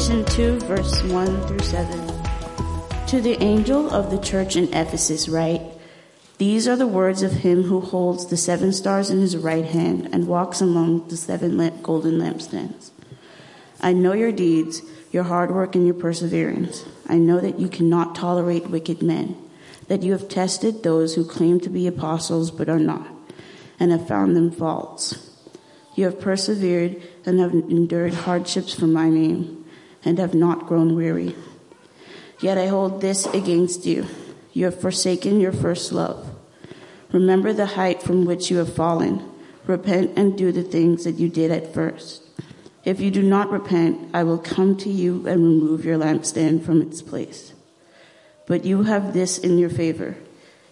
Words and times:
Revelation 0.00 0.34
2, 0.34 0.60
verse 0.60 1.02
1 1.02 1.46
through 1.46 1.58
7. 1.58 3.06
To 3.08 3.20
the 3.20 3.36
angel 3.42 3.90
of 3.90 4.10
the 4.10 4.16
church 4.16 4.56
in 4.56 4.72
Ephesus, 4.72 5.28
write 5.28 5.60
These 6.38 6.66
are 6.66 6.74
the 6.74 6.86
words 6.86 7.20
of 7.22 7.32
him 7.32 7.64
who 7.64 7.82
holds 7.82 8.24
the 8.24 8.38
seven 8.38 8.72
stars 8.72 9.10
in 9.10 9.20
his 9.20 9.36
right 9.36 9.66
hand 9.66 10.08
and 10.10 10.26
walks 10.26 10.62
among 10.62 11.08
the 11.08 11.18
seven 11.18 11.58
lamp, 11.58 11.82
golden 11.82 12.18
lampstands. 12.18 12.92
I 13.82 13.92
know 13.92 14.14
your 14.14 14.32
deeds, 14.32 14.80
your 15.12 15.24
hard 15.24 15.50
work, 15.50 15.74
and 15.74 15.84
your 15.84 15.94
perseverance. 15.94 16.86
I 17.06 17.18
know 17.18 17.38
that 17.38 17.60
you 17.60 17.68
cannot 17.68 18.14
tolerate 18.14 18.70
wicked 18.70 19.02
men, 19.02 19.36
that 19.88 20.02
you 20.02 20.12
have 20.12 20.30
tested 20.30 20.82
those 20.82 21.14
who 21.14 21.26
claim 21.26 21.60
to 21.60 21.68
be 21.68 21.86
apostles 21.86 22.50
but 22.50 22.70
are 22.70 22.78
not, 22.78 23.06
and 23.78 23.92
have 23.92 24.08
found 24.08 24.34
them 24.34 24.50
false. 24.50 25.30
You 25.94 26.06
have 26.06 26.18
persevered 26.18 27.02
and 27.26 27.38
have 27.38 27.52
endured 27.52 28.14
hardships 28.14 28.72
for 28.72 28.86
my 28.86 29.10
name 29.10 29.59
and 30.04 30.18
have 30.18 30.34
not 30.34 30.66
grown 30.66 30.94
weary. 30.94 31.34
Yet 32.40 32.58
I 32.58 32.66
hold 32.66 33.00
this 33.00 33.26
against 33.26 33.84
you. 33.84 34.06
You 34.52 34.64
have 34.66 34.80
forsaken 34.80 35.40
your 35.40 35.52
first 35.52 35.92
love. 35.92 36.28
Remember 37.12 37.52
the 37.52 37.66
height 37.66 38.02
from 38.02 38.24
which 38.24 38.50
you 38.50 38.58
have 38.58 38.74
fallen. 38.74 39.28
Repent 39.66 40.16
and 40.16 40.36
do 40.38 40.52
the 40.52 40.62
things 40.62 41.04
that 41.04 41.18
you 41.18 41.28
did 41.28 41.50
at 41.50 41.74
first. 41.74 42.22
If 42.84 43.00
you 43.00 43.10
do 43.10 43.22
not 43.22 43.50
repent, 43.50 44.10
I 44.14 44.24
will 44.24 44.38
come 44.38 44.76
to 44.78 44.88
you 44.88 45.26
and 45.26 45.44
remove 45.44 45.84
your 45.84 45.98
lampstand 45.98 46.64
from 46.64 46.80
its 46.80 47.02
place. 47.02 47.52
But 48.46 48.64
you 48.64 48.84
have 48.84 49.12
this 49.12 49.38
in 49.38 49.58
your 49.58 49.70
favor. 49.70 50.16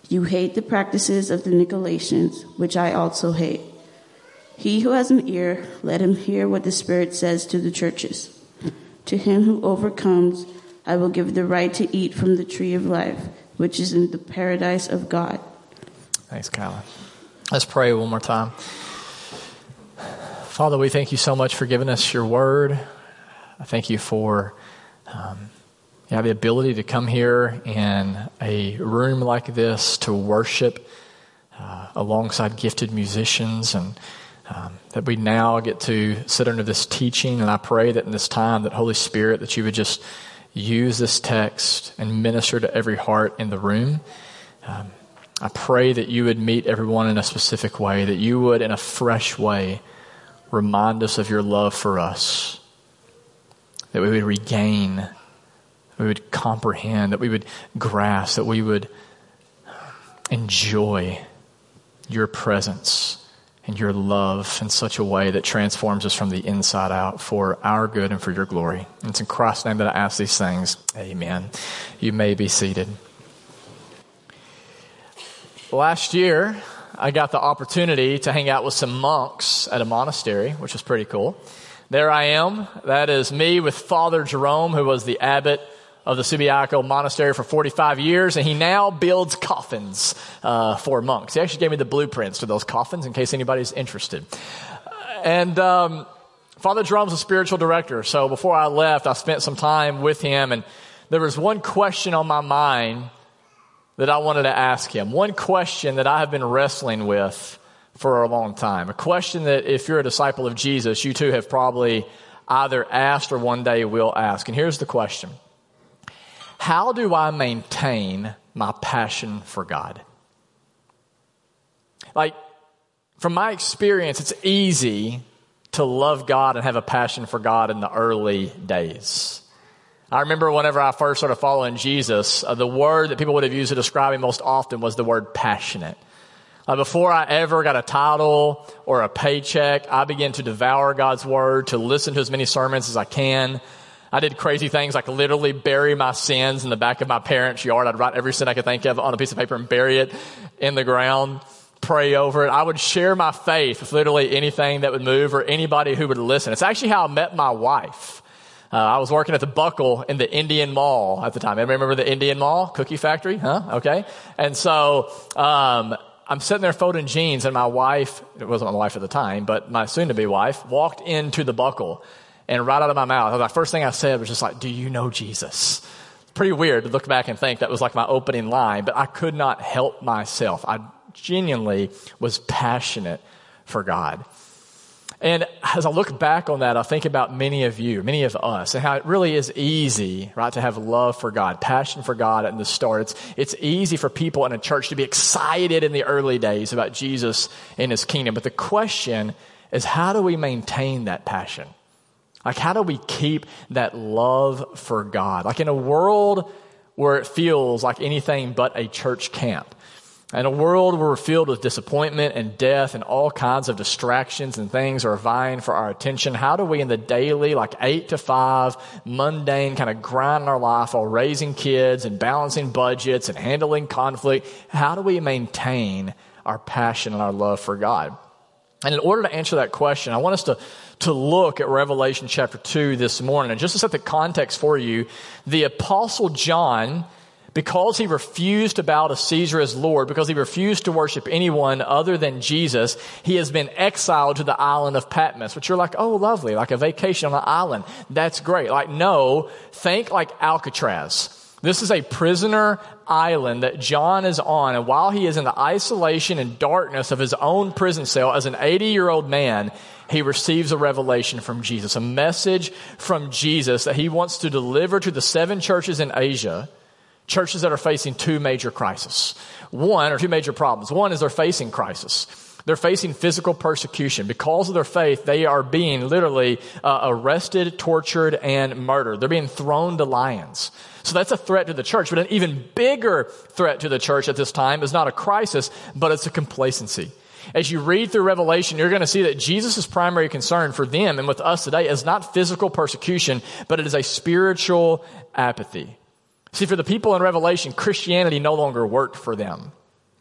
You 0.09 0.23
hate 0.23 0.55
the 0.55 0.63
practices 0.63 1.31
of 1.31 1.45
the 1.45 1.51
Nicolaitans, 1.51 2.59
which 2.59 2.77
I 2.77 2.95
also 2.95 3.33
hate. 3.33 3.61
He 4.57 4.81
who 4.81 4.91
has 4.91 5.11
an 5.11 5.29
ear, 5.29 5.67
let 5.83 6.01
him 6.01 6.17
hear 6.17 6.49
what 6.49 6.65
the 6.65 6.73
Spirit 6.73 7.15
says 7.15 7.45
to 7.47 7.59
the 7.59 7.71
churches. 7.71 8.38
To 9.09 9.17
him 9.17 9.45
who 9.45 9.63
overcomes, 9.63 10.45
I 10.85 10.97
will 10.97 11.09
give 11.09 11.35
the 11.35 11.47
right 11.47 11.73
to 11.73 11.97
eat 11.97 12.13
from 12.13 12.37
the 12.37 12.45
tree 12.45 12.75
of 12.75 12.85
life, 12.85 13.19
which 13.57 13.81
is 13.81 13.95
in 13.95 14.11
the 14.11 14.19
paradise 14.19 14.87
of 14.87 15.09
God. 15.09 15.41
Thanks, 16.29 16.51
Kyla. 16.51 16.83
Let's 17.51 17.65
pray 17.65 17.91
one 17.95 18.11
more 18.11 18.21
time. 18.21 18.51
Father, 20.49 20.77
we 20.77 20.91
thank 20.91 21.11
you 21.11 21.17
so 21.17 21.35
much 21.35 21.55
for 21.55 21.65
giving 21.65 21.89
us 21.89 22.13
your 22.13 22.27
word. 22.27 22.79
I 23.59 23.65
thank 23.65 23.89
you 23.89 23.97
for 23.97 24.53
um, 25.07 25.49
the 26.11 26.31
ability 26.31 26.75
to 26.75 26.83
come 26.83 27.07
here 27.07 27.63
in 27.65 28.29
a 28.43 28.77
room 28.77 29.21
like 29.21 29.55
this 29.55 29.97
to 29.99 30.13
worship 30.13 30.87
uh, 31.59 31.89
alongside 31.97 32.57
gifted 32.57 32.93
musicians 32.93 33.75
and 33.75 33.99
um, 34.49 34.79
that 34.91 35.05
we 35.05 35.17
now 35.17 35.61
get 35.61 35.81
to 35.81 36.17
sit 36.27 36.49
under 36.49 36.63
this 36.63 36.87
teaching. 36.87 37.41
And 37.41 37.51
I 37.51 37.57
pray 37.57 37.93
that 37.93 38.05
in 38.05 38.11
this 38.11 38.29
time, 38.29 38.63
that 38.63 38.73
Holy 38.73 38.95
Spirit, 38.95 39.41
that 39.41 39.57
you 39.57 39.65
would 39.65 39.75
just 39.75 40.03
use 40.55 40.99
this 40.99 41.21
text 41.21 41.93
and 41.99 42.23
minister 42.23 42.59
to 42.59 42.75
every 42.75 42.97
heart 42.97 43.39
in 43.39 43.51
the 43.51 43.59
room. 43.59 44.01
Um, 44.67 44.91
I 45.41 45.49
pray 45.49 45.93
that 45.93 46.09
you 46.09 46.25
would 46.25 46.39
meet 46.39 46.67
everyone 46.67 47.09
in 47.09 47.19
a 47.19 47.23
specific 47.23 47.79
way, 47.79 48.05
that 48.05 48.17
you 48.17 48.41
would, 48.41 48.63
in 48.63 48.71
a 48.71 48.77
fresh 48.77 49.39
way, 49.39 49.81
remind 50.51 51.03
us 51.03 51.19
of 51.19 51.31
your 51.31 51.43
love 51.43 51.75
for 51.75 51.99
us, 51.99 52.59
that 53.93 54.03
we 54.03 54.09
would 54.11 54.25
regain, 54.25 55.09
we 55.99 56.07
would 56.07 56.31
comprehend, 56.31 57.13
that 57.13 57.21
we 57.21 57.29
would 57.29 57.45
grasp, 57.77 58.37
that 58.37 58.47
we 58.47 58.63
would 58.63 58.89
enjoy 60.31 61.21
your 62.09 62.27
presence 62.27 63.28
and 63.69 63.79
your 63.79 63.93
love 63.93 64.59
in 64.63 64.71
such 64.71 64.99
a 64.99 65.05
way 65.05 65.31
that 65.31 65.45
transforms 65.45 66.07
us 66.07 66.15
from 66.15 66.31
the 66.31 66.45
inside 66.45 66.91
out 66.91 67.21
for 67.21 67.59
our 67.63 67.87
good 67.87 68.11
and 68.11 68.21
for 68.21 68.33
your 68.33 68.47
glory. 68.47 68.87
And 69.03 69.11
it's 69.11 69.21
in 69.21 69.27
Christ's 69.27 69.67
name 69.67 69.77
that 69.77 69.95
I 69.95 69.99
ask 69.99 70.17
these 70.19 70.37
things. 70.39 70.79
Amen. 70.97 71.51
You 72.01 72.15
may 72.15 72.35
be 72.35 72.49
seated. 72.49 72.89
Last 75.71 76.15
year, 76.15 76.57
I 76.97 77.11
got 77.11 77.31
the 77.31 77.39
opportunity 77.39 78.19
to 78.21 78.33
hang 78.33 78.49
out 78.49 78.65
with 78.65 78.73
some 78.73 78.99
monks 78.99 79.69
at 79.71 79.83
a 79.83 79.85
monastery, 79.85 80.53
which 80.53 80.73
was 80.73 80.81
pretty 80.81 81.05
cool. 81.05 81.39
There 81.91 82.11
I 82.11 82.25
am. 82.25 82.67
That 82.85 83.11
is 83.11 83.33
me 83.33 83.61
with 83.61 83.75
Father 83.75 84.25
Jerome, 84.25 84.73
who 84.73 84.87
was 84.87 85.05
the 85.05 85.21
abbot 85.21 85.61
of 86.07 86.17
the 86.17 86.23
Subiaco 86.23 86.87
Monastery 86.87 87.35
for 87.35 87.43
45 87.43 88.01
years, 88.01 88.37
and 88.37 88.47
he 88.47 88.55
now 88.55 88.91
builds 88.91 89.37
coffins 89.37 90.15
uh, 90.43 90.77
for 90.77 91.03
monks. 91.03 91.35
He 91.35 91.41
actually 91.41 91.61
gave 91.61 91.71
me 91.71 91.77
the 91.77 91.85
blueprints 91.85 92.41
to 92.41 92.47
those 92.47 92.65
coffins 92.65 93.07
in 93.07 93.13
case 93.13 93.35
anybody's 93.35 93.73
interested. 93.73 94.25
And 95.25 95.59
um, 95.59 96.07
Father 96.59 96.83
Jerome's 96.83 97.13
a 97.13 97.19
spiritual 97.19 97.59
director, 97.59 98.03
so 98.03 98.29
before 98.29 98.55
I 98.55 98.67
left, 98.67 99.07
I 99.07 99.13
spent 99.13 99.43
some 99.43 99.57
time 99.57 100.01
with 100.01 100.21
him, 100.21 100.53
and 100.53 100.65
there 101.11 101.21
was 101.21 101.37
one 101.37 101.61
question 101.61 102.15
on 102.15 102.27
my 102.27 102.41
mind 102.41 103.11
that 103.97 104.09
I 104.09 104.19
wanted 104.19 104.45
to 104.45 104.57
ask 104.57 104.91
him. 104.91 105.13
One 105.13 105.33
question 105.33 105.97
that 105.97 106.07
I 106.07 106.21
have 106.21 106.31
been 106.31 106.45
wrestling 106.45 107.07
with 107.07 107.59
for 107.97 108.23
a 108.23 108.29
long 108.29 108.55
time. 108.55 108.89
A 108.89 108.95
question 108.95 109.45
that 109.45 109.65
if 109.65 109.89
you're 109.89 109.99
a 109.99 110.05
disciple 110.05 110.47
of 110.47 110.55
Jesus, 110.55 111.05
you 111.05 111.13
too 111.13 111.33
have 111.33 111.49
probably 111.49 112.07
either 112.47 112.91
asked 112.91 113.33
or 113.33 113.39
one 113.39 113.65
day 113.65 113.85
will 113.85 114.13
ask. 114.17 114.49
And 114.49 114.55
here's 114.55 114.79
the 114.79 114.87
question 114.87 115.31
how 116.59 116.93
do 116.93 117.15
I 117.15 117.31
maintain 117.31 118.35
my 118.55 118.73
passion 118.83 119.41
for 119.43 119.65
God? 119.65 120.03
Like, 122.15 122.35
from 123.19 123.35
my 123.35 123.53
experience, 123.53 124.21
it's 124.21 124.35
easy 124.43 125.23
to 125.73 125.85
love 125.85 126.27
God 126.27 126.57
and 126.57 126.65
have 126.65 126.77
a 126.77 126.83
passion 126.83 127.27
for 127.27 127.39
God 127.39 127.71
in 127.71 127.81
the 127.81 127.91
early 127.91 128.53
days. 128.65 129.41
I 130.11 130.21
remember 130.21 130.51
whenever 130.51 130.81
I 130.81 130.93
first 130.93 131.21
started 131.21 131.37
following 131.37 131.77
Jesus, 131.77 132.43
uh, 132.43 132.55
the 132.55 132.67
word 132.67 133.11
that 133.11 133.19
people 133.19 133.35
would 133.35 133.45
have 133.45 133.53
used 133.53 133.69
to 133.69 133.75
describe 133.75 134.15
him 134.15 134.21
most 134.21 134.41
often 134.43 134.81
was 134.81 134.97
the 134.97 135.05
word 135.05 135.35
passionate. 135.35 135.99
Uh, 136.67 136.77
before 136.77 137.13
I 137.13 137.25
ever 137.25 137.63
got 137.63 137.77
a 137.77 137.83
title 137.83 138.67
or 138.87 139.03
a 139.03 139.09
paycheck, 139.09 139.91
I 139.91 140.05
began 140.05 140.33
to 140.33 140.43
devour 140.43 140.95
God's 140.95 141.25
word, 141.25 141.69
to 141.69 141.79
listen 141.79 142.15
to 142.15 142.21
as 142.21 142.31
many 142.31 142.45
sermons 142.45 142.89
as 142.89 142.97
I 142.97 143.05
can, 143.05 143.61
I 144.13 144.21
did 144.21 144.37
crazy 144.37 144.69
things 144.69 144.95
like 144.95 145.09
literally 145.09 145.53
bury 145.53 145.95
my 145.95 146.13
sins 146.13 146.65
in 146.65 146.71
the 146.71 146.77
back 146.77 147.01
of 147.01 147.09
my 147.09 147.19
parents' 147.19 147.65
yard. 147.65 147.87
I'd 147.87 147.99
write 147.99 148.15
every 148.15 148.33
sin 148.33 148.49
I 148.49 148.55
could 148.55 148.65
think 148.65 148.85
of 148.87 148.99
on 148.99 149.15
a 149.15 149.17
piece 149.17 149.33
of 149.33 149.39
paper 149.39 149.55
and 149.55 149.69
bury 149.69 149.99
it 149.99 150.13
in 150.59 150.75
the 150.75 150.85
ground, 150.85 151.41
pray 151.81 152.15
over 152.15 152.47
it. 152.47 152.51
I 152.51 152.63
would 152.63 152.81
share 152.81 153.15
my 153.15 153.33
faith 153.33 153.81
with 153.81 153.93
literally 153.93 154.35
anything 154.35 154.81
that 154.81 154.93
would 154.93 155.03
move 155.03 155.35
or 155.35 155.43
anybody 155.43 155.95
who 155.95 156.09
would 156.09 156.19
listen. 156.19 156.53
It's 156.53 156.63
actually 156.63 156.89
how 156.89 157.05
I 157.05 157.09
met 157.09 157.37
my 157.37 157.51
wife. 157.51 158.23
Uh, 158.71 158.77
I 158.77 158.99
was 158.99 159.11
working 159.11 159.35
at 159.35 159.41
the 159.41 159.47
Buckle 159.47 160.03
in 160.03 160.19
the 160.19 160.31
Indian 160.31 160.73
Mall 160.73 161.25
at 161.25 161.33
the 161.33 161.41
time. 161.41 161.53
Everybody 161.53 161.75
remember 161.75 161.95
the 161.95 162.11
Indian 162.11 162.39
Mall 162.39 162.69
Cookie 162.69 162.99
Factory? 162.99 163.39
Huh? 163.39 163.63
Okay. 163.75 164.05
And 164.37 164.55
so, 164.55 165.11
um, 165.37 165.97
I'm 166.31 166.41
sitting 166.41 166.61
there 166.61 166.75
folding 166.75 167.07
jeans 167.07 167.47
and 167.47 167.55
my 167.55 167.67
wife, 167.67 168.23
it 168.39 168.47
wasn't 168.47 168.71
my 168.71 168.77
wife 168.77 168.97
at 168.97 169.03
the 169.03 169.09
time, 169.09 169.47
but 169.47 169.71
my 169.71 169.87
soon 169.87 170.09
to 170.09 170.15
be 170.15 170.27
wife 170.27 170.67
walked 170.67 171.01
into 171.01 171.43
the 171.43 171.55
Buckle 171.55 172.05
and 172.49 172.67
right 172.67 172.83
out 172.83 172.91
of 172.91 172.97
my 172.97 173.05
mouth, 173.05 173.39
the 173.39 173.49
first 173.49 173.71
thing 173.71 173.85
I 173.85 173.91
said 173.91 174.19
was 174.21 174.29
just 174.29 174.43
like, 174.43 174.59
do 174.59 174.69
you 174.69 174.89
know 174.89 175.11
Jesus? 175.11 175.87
Pretty 176.35 176.53
weird 176.53 176.85
to 176.85 176.91
look 176.91 177.07
back 177.07 177.29
and 177.29 177.39
think 177.39 177.61
that 177.61 177.71
was 177.71 177.81
like 177.81 177.95
my 177.95 178.07
opening 178.07 178.49
line, 178.49 178.85
but 178.85 178.97
I 178.97 179.07
could 179.07 179.35
not 179.35 179.61
help 179.61 180.03
myself. 180.03 180.65
I 180.67 180.81
genuinely 181.13 181.91
was 182.19 182.39
passionate 182.39 183.21
for 183.67 183.83
God. 183.83 184.25
And 185.21 185.47
as 185.75 185.85
I 185.85 185.91
look 185.91 186.17
back 186.19 186.49
on 186.49 186.61
that, 186.61 186.77
I 186.77 186.85
think 186.85 187.05
about 187.05 187.37
many 187.37 187.65
of 187.65 187.81
you, 187.81 188.05
many 188.05 188.23
of 188.23 188.37
us, 188.37 188.75
and 188.75 188.83
how 188.83 188.95
it 188.95 189.05
really 189.05 189.35
is 189.35 189.53
easy, 189.57 190.31
right, 190.37 190.53
to 190.53 190.61
have 190.61 190.79
love 190.79 191.21
for 191.21 191.33
God, 191.33 191.61
passion 191.61 192.05
for 192.05 192.15
God 192.15 192.45
at 192.45 192.57
the 192.57 192.65
start. 192.65 193.03
It's, 193.03 193.15
it's 193.37 193.55
easy 193.59 193.97
for 193.97 194.09
people 194.09 194.47
in 194.47 194.53
a 194.53 194.59
church 194.59 194.91
to 194.91 194.95
be 194.95 195.03
excited 195.03 195.83
in 195.83 195.91
the 195.91 196.05
early 196.05 196.39
days 196.39 196.73
about 196.73 196.93
Jesus 196.93 197.49
and 197.77 197.91
His 197.91 198.05
kingdom. 198.05 198.33
But 198.33 198.45
the 198.45 198.51
question 198.51 199.35
is, 199.73 199.85
how 199.85 200.13
do 200.13 200.23
we 200.23 200.37
maintain 200.37 201.07
that 201.07 201.25
passion? 201.25 201.67
Like, 202.45 202.59
how 202.59 202.73
do 202.73 202.83
we 202.83 202.99
keep 203.07 203.47
that 203.71 203.97
love 203.97 204.79
for 204.79 205.05
God? 205.05 205.45
Like, 205.45 205.61
in 205.61 205.69
a 205.69 205.75
world 205.75 206.51
where 206.95 207.17
it 207.17 207.27
feels 207.27 207.85
like 207.85 208.01
anything 208.01 208.53
but 208.53 208.73
a 208.77 208.89
church 208.89 209.33
camp, 209.33 209.75
In 210.35 210.45
a 210.45 210.51
world 210.51 210.99
where 210.99 211.09
we're 211.09 211.17
filled 211.17 211.49
with 211.49 211.63
disappointment 211.63 212.35
and 212.37 212.59
death 212.59 212.95
and 212.95 213.03
all 213.03 213.31
kinds 213.31 213.71
of 213.71 213.77
distractions 213.77 214.59
and 214.59 214.71
things 214.71 215.07
are 215.07 215.17
vying 215.17 215.61
for 215.61 215.73
our 215.73 215.89
attention, 215.89 216.35
how 216.35 216.57
do 216.57 216.65
we 216.65 216.83
in 216.83 216.89
the 216.89 216.99
daily, 216.99 217.55
like 217.55 217.75
eight 217.81 218.11
to 218.11 218.19
five, 218.19 218.77
mundane 219.07 219.75
kind 219.75 219.89
of 219.89 220.03
grind 220.03 220.43
in 220.43 220.49
our 220.51 220.59
life 220.59 220.93
while 220.93 221.07
raising 221.07 221.55
kids 221.55 222.05
and 222.05 222.19
balancing 222.19 222.73
budgets 222.73 223.31
and 223.31 223.39
handling 223.39 223.87
conflict, 223.87 224.47
how 224.69 224.95
do 224.95 225.01
we 225.01 225.19
maintain 225.19 226.13
our 226.45 226.59
passion 226.59 227.15
and 227.15 227.23
our 227.23 227.33
love 227.33 227.59
for 227.59 227.77
God? 227.77 228.15
And 228.85 228.93
in 228.93 229.01
order 229.01 229.23
to 229.23 229.33
answer 229.33 229.57
that 229.57 229.73
question, 229.73 230.13
I 230.13 230.19
want 230.19 230.35
us 230.35 230.43
to, 230.45 230.59
to 231.01 231.13
look 231.13 231.61
at 231.61 231.69
Revelation 231.69 232.29
chapter 232.29 232.59
2 232.59 232.97
this 232.97 233.21
morning. 233.21 233.51
And 233.51 233.61
just 233.61 233.73
to 233.73 233.79
set 233.79 233.93
the 233.93 233.99
context 233.99 234.59
for 234.59 234.77
you, 234.77 235.07
the 235.47 235.65
apostle 235.65 236.29
John 236.29 237.05
because 237.55 237.99
he 237.99 238.07
refused 238.07 238.77
to 238.77 238.85
bow 238.85 239.09
to 239.09 239.17
Caesar 239.17 239.61
as 239.61 239.75
Lord, 239.75 240.07
because 240.07 240.29
he 240.29 240.35
refused 240.35 240.85
to 240.85 240.93
worship 240.93 241.27
anyone 241.29 241.81
other 241.81 242.17
than 242.17 242.41
Jesus, 242.41 242.97
he 243.25 243.35
has 243.35 243.51
been 243.51 243.69
exiled 243.71 244.37
to 244.37 244.45
the 244.45 244.61
island 244.61 244.97
of 244.97 245.11
Patmos, 245.11 245.57
which 245.57 245.69
you're 245.69 245.79
like, 245.79 245.97
oh, 245.99 246.15
lovely, 246.17 246.55
like 246.55 246.71
a 246.71 246.77
vacation 246.77 247.27
on 247.27 247.35
an 247.35 247.45
island. 247.45 247.83
That's 248.11 248.39
great. 248.39 248.71
Like, 248.71 248.91
no, 248.91 249.51
think 249.73 250.13
like 250.13 250.31
Alcatraz. 250.41 251.35
This 251.61 251.83
is 251.83 251.91
a 251.91 252.03
prisoner 252.03 252.79
island 253.09 253.63
that 253.63 253.81
John 253.81 254.25
is 254.25 254.39
on, 254.39 254.75
and 254.75 254.87
while 254.87 255.11
he 255.11 255.27
is 255.27 255.37
in 255.37 255.45
the 255.45 255.59
isolation 255.59 256.39
and 256.39 256.59
darkness 256.59 257.11
of 257.11 257.19
his 257.19 257.35
own 257.35 257.73
prison 257.73 258.07
cell 258.07 258.33
as 258.33 258.47
an 258.47 258.57
80 258.59 258.87
year 258.87 259.09
old 259.09 259.29
man, 259.29 259.73
he 260.11 260.23
receives 260.23 260.73
a 260.73 260.79
revelation 260.79 261.41
from 261.41 261.63
Jesus, 261.63 261.97
a 261.97 262.01
message 262.01 262.71
from 262.99 263.31
Jesus 263.31 263.85
that 263.85 263.97
he 263.97 264.09
wants 264.09 264.39
to 264.39 264.51
deliver 264.51 265.01
to 265.01 265.11
the 265.11 265.21
seven 265.21 265.61
churches 265.61 266.01
in 266.01 266.13
Asia 266.15 266.69
churches 267.29 267.61
that 267.61 267.71
are 267.71 267.77
facing 267.77 268.15
two 268.15 268.41
major 268.41 268.71
crises. 268.73 269.35
One, 269.71 270.11
or 270.13 270.19
two 270.19 270.29
major 270.29 270.53
problems. 270.53 270.91
One 270.91 271.13
is 271.13 271.21
they're 271.21 271.31
facing 271.31 271.71
crisis. 271.71 272.27
They're 272.65 272.77
facing 272.77 273.15
physical 273.15 273.55
persecution. 273.55 274.27
Because 274.27 274.69
of 274.69 274.75
their 274.75 274.85
faith, 274.85 275.25
they 275.25 275.47
are 275.47 275.63
being 275.63 276.09
literally 276.09 276.59
uh, 276.83 277.01
arrested, 277.05 277.79
tortured, 277.79 278.35
and 278.35 278.77
murdered. 278.87 279.21
They're 279.21 279.29
being 279.29 279.47
thrown 279.47 279.99
to 279.99 280.05
lions. 280.05 280.71
So 281.09 281.15
that's 281.15 281.33
a 281.33 281.39
threat 281.39 281.69
to 281.69 281.75
the 281.75 281.83
church. 281.83 282.11
But 282.11 282.19
an 282.19 282.27
even 282.29 282.65
bigger 282.75 283.25
threat 283.51 283.81
to 283.81 283.89
the 283.89 283.99
church 283.99 284.29
at 284.29 284.37
this 284.37 284.53
time 284.53 284.83
is 284.83 284.93
not 284.93 285.09
a 285.09 285.13
crisis, 285.13 285.71
but 285.97 286.13
it's 286.13 286.27
a 286.27 286.31
complacency. 286.31 287.11
As 287.55 287.71
you 287.71 287.81
read 287.81 288.11
through 288.11 288.25
Revelation, 288.25 288.77
you're 288.77 288.91
going 288.91 289.01
to 289.01 289.07
see 289.07 289.23
that 289.23 289.39
Jesus' 289.39 289.87
primary 289.87 290.29
concern 290.29 290.73
for 290.73 290.85
them 290.85 291.19
and 291.19 291.27
with 291.27 291.41
us 291.41 291.65
today 291.65 291.89
is 291.89 292.05
not 292.05 292.35
physical 292.35 292.69
persecution, 292.69 293.41
but 293.69 293.81
it 293.81 293.87
is 293.87 293.95
a 293.95 294.03
spiritual 294.03 295.03
apathy. 295.35 295.97
See, 296.53 296.67
for 296.67 296.77
the 296.77 296.85
people 296.85 297.17
in 297.17 297.23
Revelation, 297.23 297.73
Christianity 297.73 298.39
no 298.39 298.53
longer 298.53 298.87
worked 298.87 299.17
for 299.17 299.35
them 299.35 299.73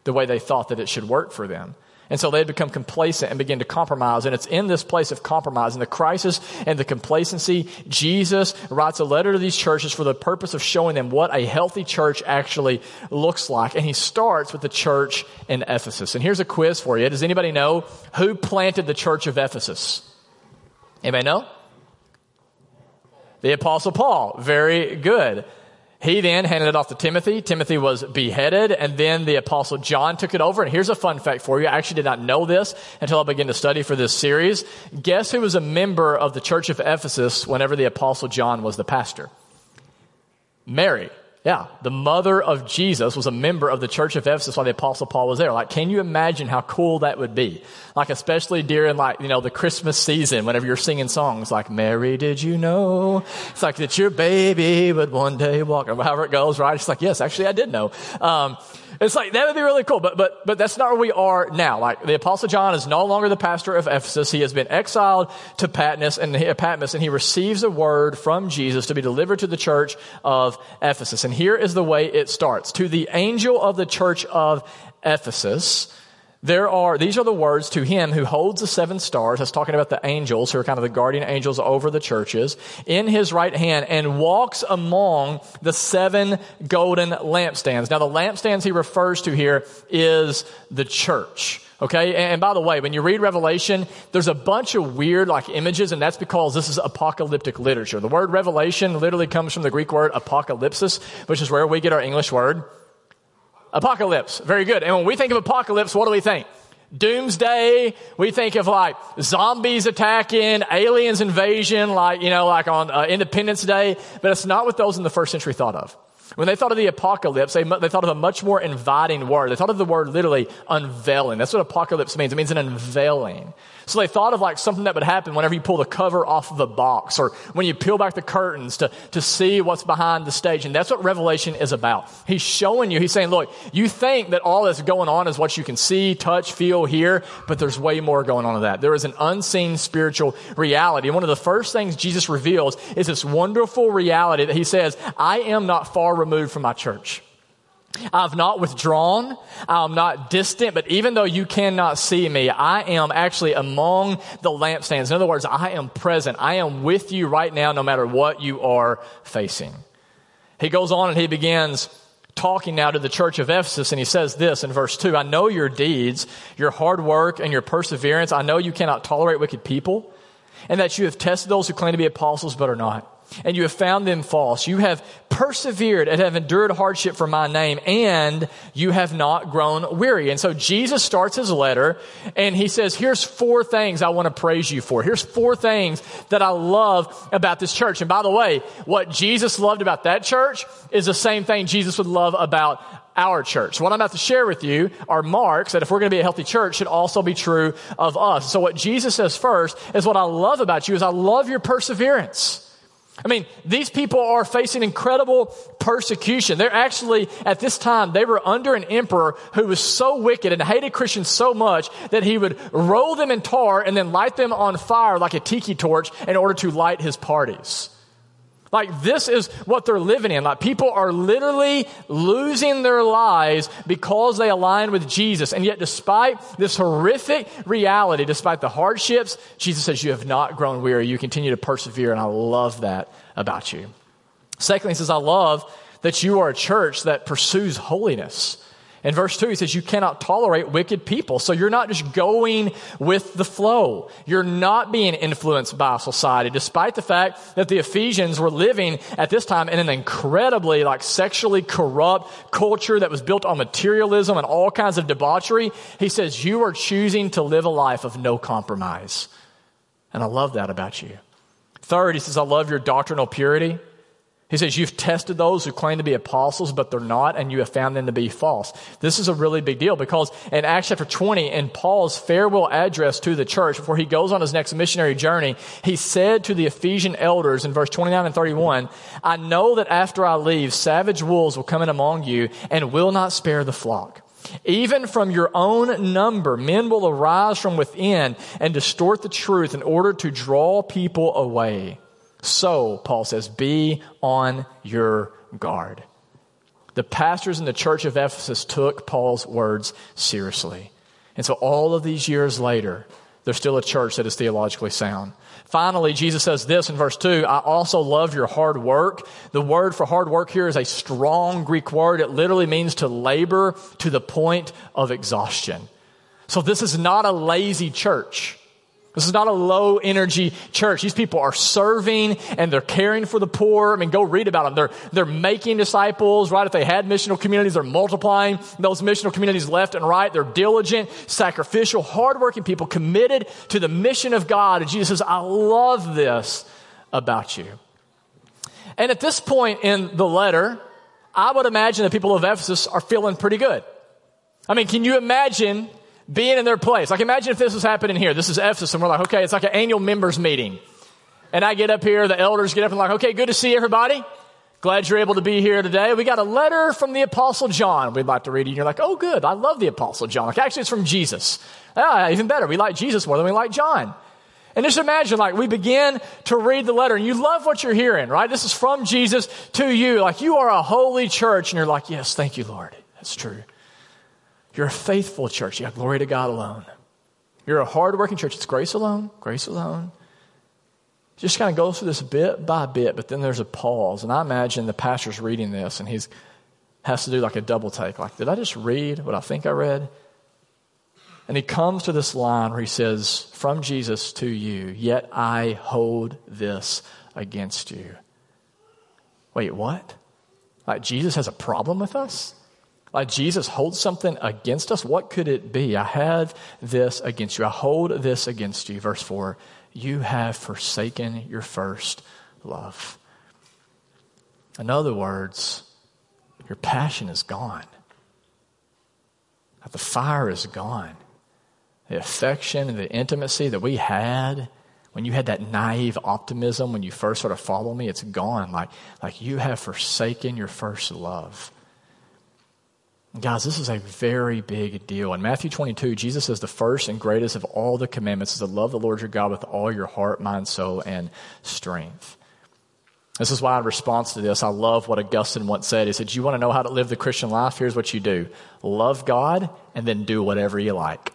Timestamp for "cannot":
151.45-151.97, 168.71-169.03, 239.81-240.21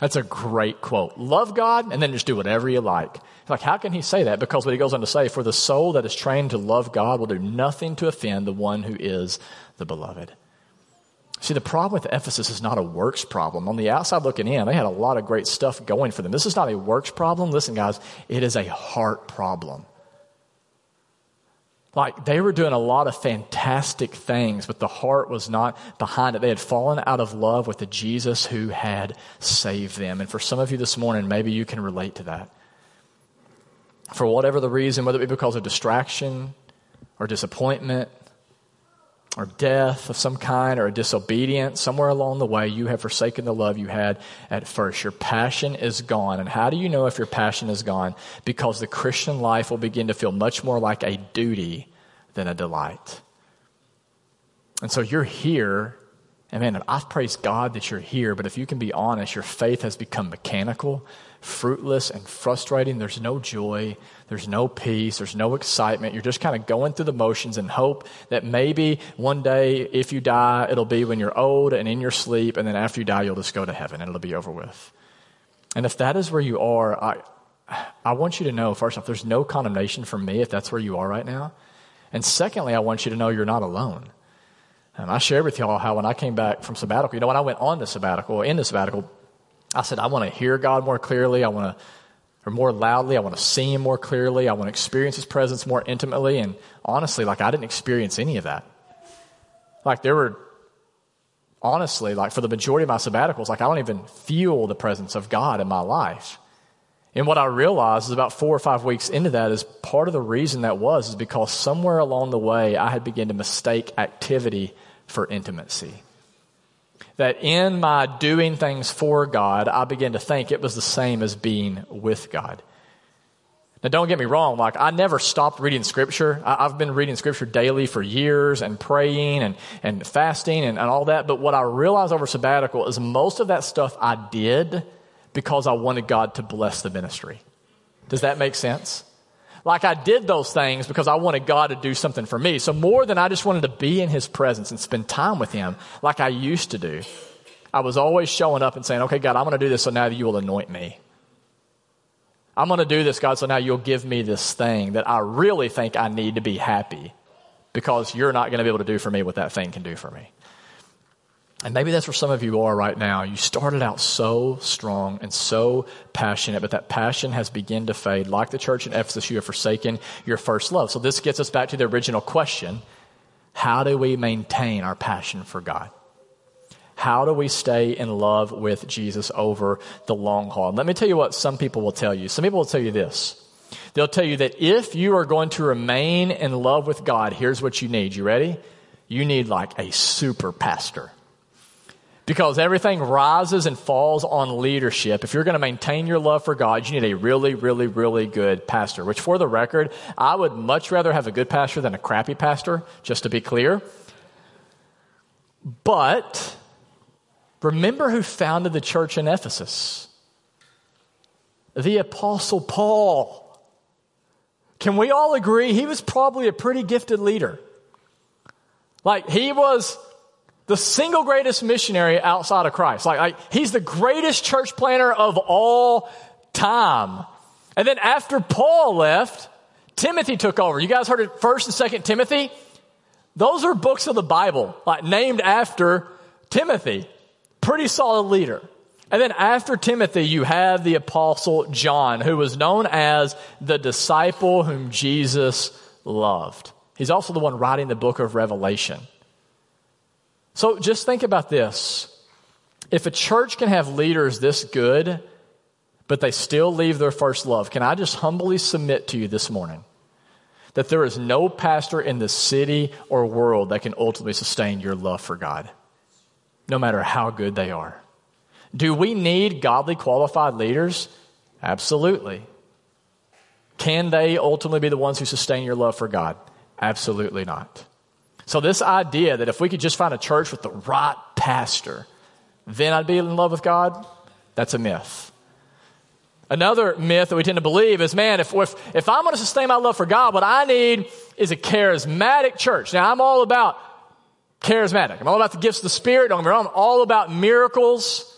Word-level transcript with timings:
That's 0.00 0.16
a 0.16 0.24
great 0.24 0.80
quote. 0.80 1.16
Love 1.16 1.54
God 1.54 1.92
and 1.92 2.02
then 2.02 2.12
just 2.12 2.26
do 2.26 2.36
whatever 2.36 2.68
you 2.68 2.80
like. 2.80 3.16
Like, 3.48 3.62
how 3.62 3.78
can 3.78 3.92
he 3.92 4.02
say 4.02 4.24
that? 4.24 4.40
Because 4.40 4.66
what 4.66 4.72
he 4.72 4.78
goes 4.78 4.92
on 4.92 5.00
to 5.00 5.06
say, 5.06 5.28
for 5.28 5.44
the 5.44 5.52
soul 5.52 5.92
that 5.92 6.04
is 6.04 6.14
trained 6.14 6.50
to 6.50 6.58
love 6.58 6.92
God 6.92 7.20
will 7.20 7.28
do 7.28 7.38
nothing 7.38 7.94
to 7.96 8.08
offend 8.08 8.46
the 8.46 8.52
one 8.52 8.82
who 8.82 8.96
is 8.98 9.38
the 9.76 9.86
beloved. 9.86 10.32
See, 11.40 11.54
the 11.54 11.60
problem 11.60 11.92
with 11.92 12.12
Ephesus 12.12 12.50
is 12.50 12.62
not 12.62 12.78
a 12.78 12.82
works 12.82 13.24
problem. 13.24 13.68
On 13.68 13.76
the 13.76 13.90
outside 13.90 14.22
looking 14.22 14.48
in, 14.48 14.66
they 14.66 14.74
had 14.74 14.86
a 14.86 14.90
lot 14.90 15.16
of 15.16 15.26
great 15.26 15.46
stuff 15.46 15.84
going 15.84 16.10
for 16.10 16.22
them. 16.22 16.32
This 16.32 16.46
is 16.46 16.56
not 16.56 16.70
a 16.70 16.78
works 16.78 17.10
problem. 17.10 17.50
Listen, 17.50 17.74
guys, 17.74 18.00
it 18.28 18.42
is 18.42 18.56
a 18.56 18.64
heart 18.64 19.28
problem. 19.28 19.84
Like, 21.94 22.26
they 22.26 22.42
were 22.42 22.52
doing 22.52 22.74
a 22.74 22.78
lot 22.78 23.06
of 23.06 23.16
fantastic 23.16 24.14
things, 24.14 24.66
but 24.66 24.78
the 24.78 24.86
heart 24.86 25.30
was 25.30 25.48
not 25.48 25.78
behind 25.98 26.36
it. 26.36 26.42
They 26.42 26.50
had 26.50 26.60
fallen 26.60 27.02
out 27.06 27.20
of 27.20 27.32
love 27.32 27.66
with 27.66 27.78
the 27.78 27.86
Jesus 27.86 28.44
who 28.44 28.68
had 28.68 29.16
saved 29.38 29.96
them. 29.98 30.20
And 30.20 30.28
for 30.28 30.38
some 30.38 30.58
of 30.58 30.70
you 30.70 30.76
this 30.76 30.98
morning, 30.98 31.26
maybe 31.26 31.52
you 31.52 31.64
can 31.64 31.80
relate 31.80 32.16
to 32.16 32.24
that. 32.24 32.50
For 34.14 34.26
whatever 34.26 34.60
the 34.60 34.68
reason, 34.68 35.04
whether 35.04 35.18
it 35.18 35.26
be 35.26 35.34
because 35.34 35.56
of 35.56 35.62
distraction 35.62 36.54
or 37.18 37.26
disappointment 37.26 38.10
or 39.36 39.46
death 39.58 40.08
of 40.08 40.16
some 40.16 40.36
kind 40.36 40.80
or 40.80 40.86
a 40.86 40.92
disobedience, 40.92 41.80
somewhere 41.80 42.08
along 42.08 42.38
the 42.38 42.46
way, 42.46 42.68
you 42.68 42.86
have 42.86 43.02
forsaken 43.02 43.44
the 43.44 43.52
love 43.54 43.76
you 43.76 43.86
had 43.86 44.18
at 44.50 44.66
first. 44.66 45.04
Your 45.04 45.12
passion 45.12 45.74
is 45.74 46.00
gone. 46.00 46.40
And 46.40 46.48
how 46.48 46.70
do 46.70 46.76
you 46.76 46.88
know 46.88 47.04
if 47.04 47.18
your 47.18 47.26
passion 47.26 47.68
is 47.68 47.82
gone? 47.82 48.14
Because 48.46 48.80
the 48.80 48.86
Christian 48.86 49.40
life 49.40 49.70
will 49.70 49.76
begin 49.76 50.08
to 50.08 50.14
feel 50.14 50.32
much 50.32 50.64
more 50.64 50.80
like 50.80 51.02
a 51.02 51.18
duty 51.34 51.86
than 52.32 52.48
a 52.48 52.54
delight. 52.54 53.20
And 54.80 54.90
so 54.90 55.02
you're 55.02 55.24
here, 55.24 55.96
and 56.52 56.60
man, 56.60 56.82
I've 56.86 57.08
praised 57.08 57.42
God 57.42 57.74
that 57.74 57.90
you're 57.90 58.00
here, 58.00 58.34
but 58.34 58.46
if 58.46 58.56
you 58.56 58.66
can 58.66 58.78
be 58.78 58.92
honest, 58.92 59.34
your 59.34 59.42
faith 59.42 59.82
has 59.82 59.96
become 59.96 60.30
mechanical 60.30 61.06
fruitless 61.46 62.10
and 62.10 62.26
frustrating. 62.26 62.98
There's 62.98 63.20
no 63.20 63.38
joy. 63.38 63.96
There's 64.28 64.48
no 64.48 64.66
peace. 64.66 65.18
There's 65.18 65.36
no 65.36 65.54
excitement. 65.54 66.12
You're 66.12 66.22
just 66.22 66.40
kind 66.40 66.56
of 66.56 66.66
going 66.66 66.92
through 66.92 67.04
the 67.04 67.12
motions 67.12 67.56
and 67.56 67.70
hope 67.70 68.08
that 68.30 68.44
maybe 68.44 68.98
one 69.16 69.42
day, 69.42 69.82
if 69.82 70.12
you 70.12 70.20
die, 70.20 70.66
it'll 70.70 70.84
be 70.84 71.04
when 71.04 71.20
you're 71.20 71.36
old 71.36 71.72
and 71.72 71.88
in 71.88 72.00
your 72.00 72.10
sleep, 72.10 72.56
and 72.56 72.66
then 72.66 72.74
after 72.74 73.00
you 73.00 73.04
die, 73.04 73.22
you'll 73.22 73.36
just 73.36 73.54
go 73.54 73.64
to 73.64 73.72
heaven 73.72 74.00
and 74.00 74.08
it'll 74.08 74.20
be 74.20 74.34
over 74.34 74.50
with. 74.50 74.92
And 75.76 75.86
if 75.86 75.98
that 75.98 76.16
is 76.16 76.30
where 76.30 76.40
you 76.40 76.58
are, 76.58 77.02
I, 77.02 77.22
I 78.04 78.12
want 78.14 78.40
you 78.40 78.46
to 78.46 78.52
know, 78.52 78.74
first 78.74 78.98
off, 78.98 79.06
there's 79.06 79.24
no 79.24 79.44
condemnation 79.44 80.04
from 80.04 80.24
me 80.24 80.40
if 80.40 80.50
that's 80.50 80.72
where 80.72 80.80
you 80.80 80.98
are 80.98 81.06
right 81.06 81.24
now. 81.24 81.52
And 82.12 82.24
secondly, 82.24 82.74
I 82.74 82.80
want 82.80 83.06
you 83.06 83.10
to 83.10 83.16
know 83.16 83.28
you're 83.28 83.44
not 83.44 83.62
alone. 83.62 84.08
And 84.98 85.10
I 85.10 85.18
shared 85.18 85.44
with 85.44 85.58
y'all 85.58 85.78
how 85.78 85.96
when 85.96 86.06
I 86.06 86.14
came 86.14 86.34
back 86.34 86.62
from 86.62 86.74
sabbatical, 86.74 87.14
you 87.16 87.20
know, 87.20 87.26
when 87.26 87.36
I 87.36 87.42
went 87.42 87.58
on 87.60 87.78
the 87.78 87.86
sabbatical, 87.86 88.42
in 88.42 88.56
the 88.56 88.64
sabbatical, 88.64 89.10
I 89.74 89.82
said, 89.82 89.98
I 89.98 90.06
want 90.06 90.30
to 90.30 90.38
hear 90.38 90.56
God 90.56 90.84
more 90.84 90.98
clearly. 90.98 91.44
I 91.44 91.48
want 91.48 91.76
to, 91.76 91.84
or 92.46 92.52
more 92.52 92.72
loudly. 92.72 93.16
I 93.16 93.20
want 93.20 93.36
to 93.36 93.42
see 93.42 93.74
Him 93.74 93.82
more 93.82 93.98
clearly. 93.98 94.48
I 94.48 94.54
want 94.54 94.64
to 94.64 94.70
experience 94.70 95.16
His 95.16 95.26
presence 95.26 95.66
more 95.66 95.82
intimately. 95.86 96.38
And 96.38 96.54
honestly, 96.84 97.24
like, 97.24 97.40
I 97.40 97.50
didn't 97.50 97.64
experience 97.64 98.18
any 98.18 98.38
of 98.38 98.44
that. 98.44 98.64
Like, 99.84 100.02
there 100.02 100.14
were, 100.14 100.38
honestly, 101.60 102.14
like, 102.14 102.32
for 102.32 102.40
the 102.40 102.48
majority 102.48 102.84
of 102.84 102.88
my 102.88 102.96
sabbaticals, 102.96 103.48
like, 103.48 103.60
I 103.60 103.64
don't 103.66 103.78
even 103.78 104.02
feel 104.04 104.66
the 104.66 104.74
presence 104.74 105.14
of 105.14 105.28
God 105.28 105.60
in 105.60 105.68
my 105.68 105.80
life. 105.80 106.38
And 107.14 107.26
what 107.26 107.38
I 107.38 107.46
realized 107.46 108.06
is 108.06 108.12
about 108.12 108.32
four 108.32 108.54
or 108.54 108.58
five 108.58 108.84
weeks 108.84 109.08
into 109.08 109.30
that 109.30 109.50
is 109.50 109.64
part 109.64 110.06
of 110.06 110.12
the 110.12 110.20
reason 110.20 110.62
that 110.62 110.78
was 110.78 111.10
is 111.10 111.14
because 111.14 111.50
somewhere 111.50 111.98
along 111.98 112.30
the 112.30 112.38
way 112.38 112.76
I 112.76 112.90
had 112.90 113.04
begun 113.04 113.28
to 113.28 113.34
mistake 113.34 113.92
activity 113.96 114.74
for 115.06 115.26
intimacy 115.26 115.94
that 117.16 117.42
in 117.42 117.80
my 117.80 118.06
doing 118.06 118.56
things 118.56 118.90
for 118.90 119.26
God, 119.26 119.68
I 119.68 119.84
began 119.84 120.12
to 120.12 120.18
think 120.18 120.52
it 120.52 120.60
was 120.60 120.74
the 120.74 120.82
same 120.82 121.22
as 121.22 121.34
being 121.34 121.84
with 121.88 122.30
God. 122.30 122.62
Now, 123.82 123.90
don't 123.90 124.08
get 124.08 124.18
me 124.18 124.24
wrong, 124.24 124.56
like, 124.56 124.76
I 124.78 124.90
never 124.90 125.18
stopped 125.18 125.60
reading 125.60 125.84
Scripture. 125.84 126.42
I, 126.44 126.64
have 126.64 126.78
been 126.78 126.92
reading 126.92 127.14
Scripture 127.14 127.46
daily 127.46 127.86
for 127.86 128.02
years 128.02 128.62
and 128.62 128.80
praying 128.80 129.42
and, 129.42 129.54
and 129.82 130.06
fasting 130.06 130.64
and, 130.64 130.78
and 130.78 130.88
all 130.88 131.06
that. 131.06 131.26
But 131.26 131.36
what 131.36 131.54
I 131.54 131.62
realized 131.62 132.12
over 132.12 132.26
sabbatical 132.26 132.86
is 132.86 132.98
most 132.98 133.38
of 133.38 133.48
that 133.48 133.64
stuff 133.64 133.96
I 134.00 134.16
did 134.30 134.82
because 135.34 135.66
I 135.66 135.72
wanted 135.72 136.08
God 136.08 136.34
to 136.36 136.42
bless 136.42 136.82
the 136.82 136.90
ministry. 136.90 137.40
Does 138.08 138.22
that 138.22 138.38
make 138.38 138.54
sense? 138.54 139.04
Like 139.66 139.84
I 139.84 139.94
did 139.94 140.28
those 140.28 140.52
things 140.52 140.86
because 140.86 141.08
I 141.08 141.16
wanted 141.16 141.44
God 141.44 141.66
to 141.66 141.74
do 141.74 141.92
something 141.92 142.24
for 142.24 142.38
me. 142.38 142.60
So 142.60 142.72
more 142.72 143.04
than 143.04 143.18
I 143.18 143.28
just 143.28 143.44
wanted 143.44 143.62
to 143.62 143.68
be 143.68 144.00
in 144.00 144.08
His 144.08 144.28
presence 144.28 144.70
and 144.70 144.78
spend 144.78 145.08
time 145.08 145.40
with 145.40 145.50
Him 145.50 145.74
like 146.02 146.20
I 146.20 146.28
used 146.28 146.70
to 146.70 146.78
do, 146.78 147.02
I 147.74 147.80
was 147.80 147.96
always 147.96 148.28
showing 148.28 148.62
up 148.62 148.76
and 148.76 148.86
saying, 148.86 149.02
okay, 149.02 149.18
God, 149.18 149.34
I'm 149.34 149.42
going 149.42 149.58
to 149.58 149.64
do 149.64 149.68
this 149.68 149.82
so 149.82 149.90
now 149.90 150.06
you 150.06 150.24
will 150.24 150.36
anoint 150.36 150.70
me. 150.70 151.00
I'm 152.56 152.68
going 152.68 152.78
to 152.78 152.84
do 152.84 153.02
this, 153.02 153.18
God, 153.18 153.38
so 153.38 153.46
now 153.46 153.56
you'll 153.56 153.76
give 153.76 154.04
me 154.04 154.22
this 154.22 154.52
thing 154.54 154.92
that 154.92 155.10
I 155.10 155.18
really 155.18 155.68
think 155.68 155.96
I 155.96 156.06
need 156.06 156.36
to 156.36 156.40
be 156.40 156.56
happy 156.56 157.12
because 157.72 158.14
you're 158.14 158.32
not 158.32 158.50
going 158.50 158.58
to 158.58 158.64
be 158.64 158.68
able 158.68 158.78
to 158.78 158.84
do 158.84 159.00
for 159.00 159.10
me 159.10 159.24
what 159.24 159.34
that 159.34 159.50
thing 159.50 159.72
can 159.72 159.82
do 159.82 159.96
for 159.96 160.12
me. 160.12 160.30
And 161.64 161.72
maybe 161.72 161.90
that's 161.90 162.06
where 162.06 162.14
some 162.14 162.30
of 162.30 162.42
you 162.42 162.62
are 162.62 162.76
right 162.76 162.96
now. 162.96 163.22
You 163.22 163.36
started 163.36 163.82
out 163.82 163.98
so 163.98 164.58
strong 164.60 165.20
and 165.22 165.32
so 165.32 165.86
passionate, 166.12 166.60
but 166.60 166.72
that 166.72 166.88
passion 166.88 167.32
has 167.32 167.48
begun 167.48 167.86
to 167.86 167.94
fade. 167.94 168.26
Like 168.26 168.50
the 168.50 168.58
church 168.58 168.86
in 168.86 168.92
Ephesus, 168.92 169.30
you 169.30 169.36
have 169.36 169.44
forsaken 169.44 169.98
your 170.26 170.36
first 170.36 170.70
love. 170.70 170.90
So 170.90 170.98
this 170.98 171.20
gets 171.20 171.40
us 171.40 171.48
back 171.48 171.70
to 171.70 171.78
the 171.78 171.84
original 171.84 172.20
question. 172.20 172.82
How 173.54 173.84
do 173.84 173.96
we 173.96 174.18
maintain 174.18 174.82
our 174.82 174.94
passion 174.94 175.44
for 175.44 175.62
God? 175.62 175.90
How 176.94 177.24
do 177.24 177.32
we 177.32 177.48
stay 177.48 177.96
in 177.96 178.10
love 178.10 178.52
with 178.52 178.86
Jesus 178.86 179.30
over 179.34 179.80
the 180.06 180.14
long 180.14 180.50
haul? 180.50 180.68
And 180.68 180.76
let 180.76 180.86
me 180.86 180.92
tell 180.92 181.08
you 181.08 181.16
what 181.16 181.34
some 181.34 181.56
people 181.56 181.80
will 181.80 181.92
tell 181.92 182.14
you. 182.14 182.28
Some 182.28 182.42
people 182.42 182.58
will 182.58 182.66
tell 182.66 182.82
you 182.82 182.90
this. 182.90 183.42
They'll 183.94 184.08
tell 184.08 184.24
you 184.24 184.36
that 184.38 184.62
if 184.62 184.94
you 184.94 185.16
are 185.16 185.24
going 185.24 185.48
to 185.50 185.64
remain 185.64 186.30
in 186.30 186.52
love 186.52 186.86
with 186.86 187.02
God, 187.02 187.32
here's 187.32 187.62
what 187.62 187.80
you 187.80 187.88
need. 187.88 188.14
You 188.14 188.24
ready? 188.24 188.58
You 189.08 189.24
need 189.24 189.48
like 189.48 189.78
a 189.78 189.90
super 189.90 190.52
pastor 190.52 191.10
because 192.26 192.58
everything 192.58 192.98
rises 192.98 193.66
and 193.66 193.78
falls 193.78 194.24
on 194.24 194.58
leadership. 194.58 195.22
If 195.22 195.32
you're 195.32 195.44
going 195.44 195.54
to 195.54 195.60
maintain 195.60 196.08
your 196.08 196.18
love 196.18 196.44
for 196.44 196.56
God, 196.56 196.88
you 196.88 197.00
need 197.00 197.12
a 197.12 197.16
really, 197.16 197.54
really, 197.54 197.86
really 197.86 198.26
good 198.26 198.66
pastor. 198.66 199.04
Which, 199.04 199.20
for 199.20 199.38
the 199.38 199.46
record, 199.46 199.92
I 200.18 200.34
would 200.34 200.52
much 200.52 200.90
rather 200.90 201.12
have 201.12 201.28
a 201.28 201.32
good 201.32 201.48
pastor 201.48 201.80
than 201.80 201.94
a 201.94 201.98
crappy 201.98 202.34
pastor, 202.34 202.82
just 203.04 203.22
to 203.22 203.28
be 203.28 203.40
clear. 203.40 203.80
But 205.84 206.56
remember 207.62 208.10
who 208.10 208.22
founded 208.22 208.72
the 208.72 208.80
church 208.80 209.16
in 209.16 209.28
Ephesus? 209.28 210.08
The 211.74 211.98
Apostle 211.98 212.60
Paul. 212.60 213.42
Can 214.80 214.96
we 214.96 215.12
all 215.12 215.34
agree 215.34 215.72
he 215.72 215.86
was 215.86 216.00
probably 216.00 216.48
a 216.48 216.52
pretty 216.52 216.82
gifted 216.82 217.20
leader? 217.20 217.60
Like, 219.04 219.28
he 219.30 219.52
was 219.52 219.96
the 220.66 220.76
single 220.76 221.24
greatest 221.24 221.62
missionary 221.62 222.20
outside 222.20 222.66
of 222.66 222.72
Christ. 222.72 223.06
Like, 223.06 223.18
like, 223.18 223.52
he's 223.52 223.72
the 223.72 223.80
greatest 223.80 224.44
church 224.44 224.76
planner 224.76 225.12
of 225.12 225.36
all 225.36 226.08
time. 226.52 227.24
And 227.76 227.86
then 227.86 227.98
after 227.98 228.40
Paul 228.40 228.96
left, 228.96 229.48
Timothy 229.94 230.36
took 230.36 230.58
over. 230.58 230.80
You 230.80 230.88
guys 230.88 231.08
heard 231.08 231.20
it 231.20 231.40
First 231.40 231.66
and 231.66 231.74
Second 231.74 232.04
Timothy? 232.04 232.50
Those 233.36 233.64
are 233.64 233.74
books 233.74 234.06
of 234.06 234.14
the 234.14 234.22
Bible, 234.22 234.76
like 234.86 235.04
named 235.04 235.40
after 235.40 236.08
Timothy. 236.50 237.08
Pretty 237.60 237.86
solid 237.86 238.28
leader. 238.28 238.62
And 239.10 239.22
then 239.22 239.32
after 239.32 239.76
Timothy, 239.76 240.22
you 240.22 240.42
have 240.42 240.82
the 240.82 240.96
apostle 240.96 241.66
John, 241.70 242.20
who 242.20 242.36
was 242.36 242.56
known 242.56 242.86
as 242.86 243.36
the 243.60 243.78
disciple 243.78 244.64
whom 244.64 244.90
Jesus 244.90 245.78
loved. 246.04 246.72
He's 246.96 247.10
also 247.10 247.32
the 247.32 247.40
one 247.40 247.58
writing 247.58 247.88
the 247.88 247.94
book 247.94 248.18
of 248.18 248.34
Revelation. 248.34 249.00
So 250.56 250.78
just 250.78 251.04
think 251.04 251.22
about 251.22 251.50
this. 251.50 252.08
If 252.90 253.04
a 253.04 253.10
church 253.10 253.58
can 253.58 253.68
have 253.68 253.88
leaders 253.88 254.40
this 254.40 254.64
good, 254.64 255.22
but 256.08 256.22
they 256.22 256.30
still 256.30 256.74
leave 256.74 256.98
their 256.98 257.10
first 257.10 257.44
love, 257.44 257.70
can 257.70 257.82
I 257.82 257.94
just 257.94 258.16
humbly 258.16 258.56
submit 258.56 259.08
to 259.08 259.18
you 259.18 259.28
this 259.28 259.50
morning 259.50 259.84
that 260.72 260.88
there 260.88 261.04
is 261.04 261.18
no 261.18 261.50
pastor 261.50 262.00
in 262.00 262.20
the 262.20 262.28
city 262.30 262.92
or 263.10 263.26
world 263.26 263.68
that 263.68 263.82
can 263.82 263.92
ultimately 263.98 264.32
sustain 264.32 264.80
your 264.80 264.94
love 264.94 265.20
for 265.20 265.36
God, 265.36 265.68
no 266.70 266.78
matter 266.78 267.02
how 267.02 267.28
good 267.28 267.54
they 267.54 267.70
are? 267.70 268.00
Do 268.74 268.94
we 268.94 269.12
need 269.12 269.60
godly 269.60 269.94
qualified 269.94 270.54
leaders? 270.54 271.10
Absolutely. 271.62 272.42
Can 273.76 274.08
they 274.08 274.38
ultimately 274.38 274.80
be 274.80 274.88
the 274.88 274.96
ones 274.96 275.18
who 275.18 275.26
sustain 275.26 275.64
your 275.64 275.74
love 275.74 275.96
for 275.96 276.08
God? 276.08 276.38
Absolutely 276.80 277.44
not. 277.44 277.84
So, 278.46 278.60
this 278.60 278.80
idea 278.80 279.36
that 279.36 279.48
if 279.48 279.60
we 279.60 279.68
could 279.68 279.80
just 279.80 279.96
find 279.96 280.14
a 280.14 280.18
church 280.18 280.52
with 280.52 280.62
the 280.62 280.70
right 280.70 281.16
pastor, 281.34 282.06
then 282.66 282.92
I'd 282.92 283.06
be 283.06 283.18
in 283.18 283.36
love 283.36 283.50
with 283.50 283.62
God, 283.62 284.06
that's 284.54 284.72
a 284.74 284.78
myth. 284.78 285.32
Another 286.48 286.96
myth 286.96 287.30
that 287.30 287.36
we 287.36 287.42
tend 287.42 287.56
to 287.56 287.62
believe 287.62 288.00
is 288.00 288.14
man, 288.14 288.38
if, 288.38 288.54
if, 288.54 288.94
if 288.94 289.08
I'm 289.08 289.22
going 289.22 289.34
to 289.34 289.40
sustain 289.40 289.66
my 289.66 289.76
love 289.76 289.96
for 289.96 290.06
God, 290.06 290.32
what 290.32 290.44
I 290.44 290.64
need 290.64 291.08
is 291.36 291.50
a 291.50 291.56
charismatic 291.56 292.56
church. 292.56 292.92
Now, 292.92 293.10
I'm 293.10 293.20
all 293.20 293.42
about 293.42 293.78
charismatic. 294.60 295.20
I'm 295.20 295.26
all 295.26 295.36
about 295.36 295.52
the 295.52 295.58
gifts 295.58 295.78
of 295.78 295.84
the 295.84 295.90
Spirit. 295.90 296.28
Don't 296.28 296.38
get 296.38 296.44
me 296.44 296.50
wrong. 296.50 296.66
I'm 296.66 296.72
all 296.74 297.02
about 297.02 297.32
miracles. 297.32 298.32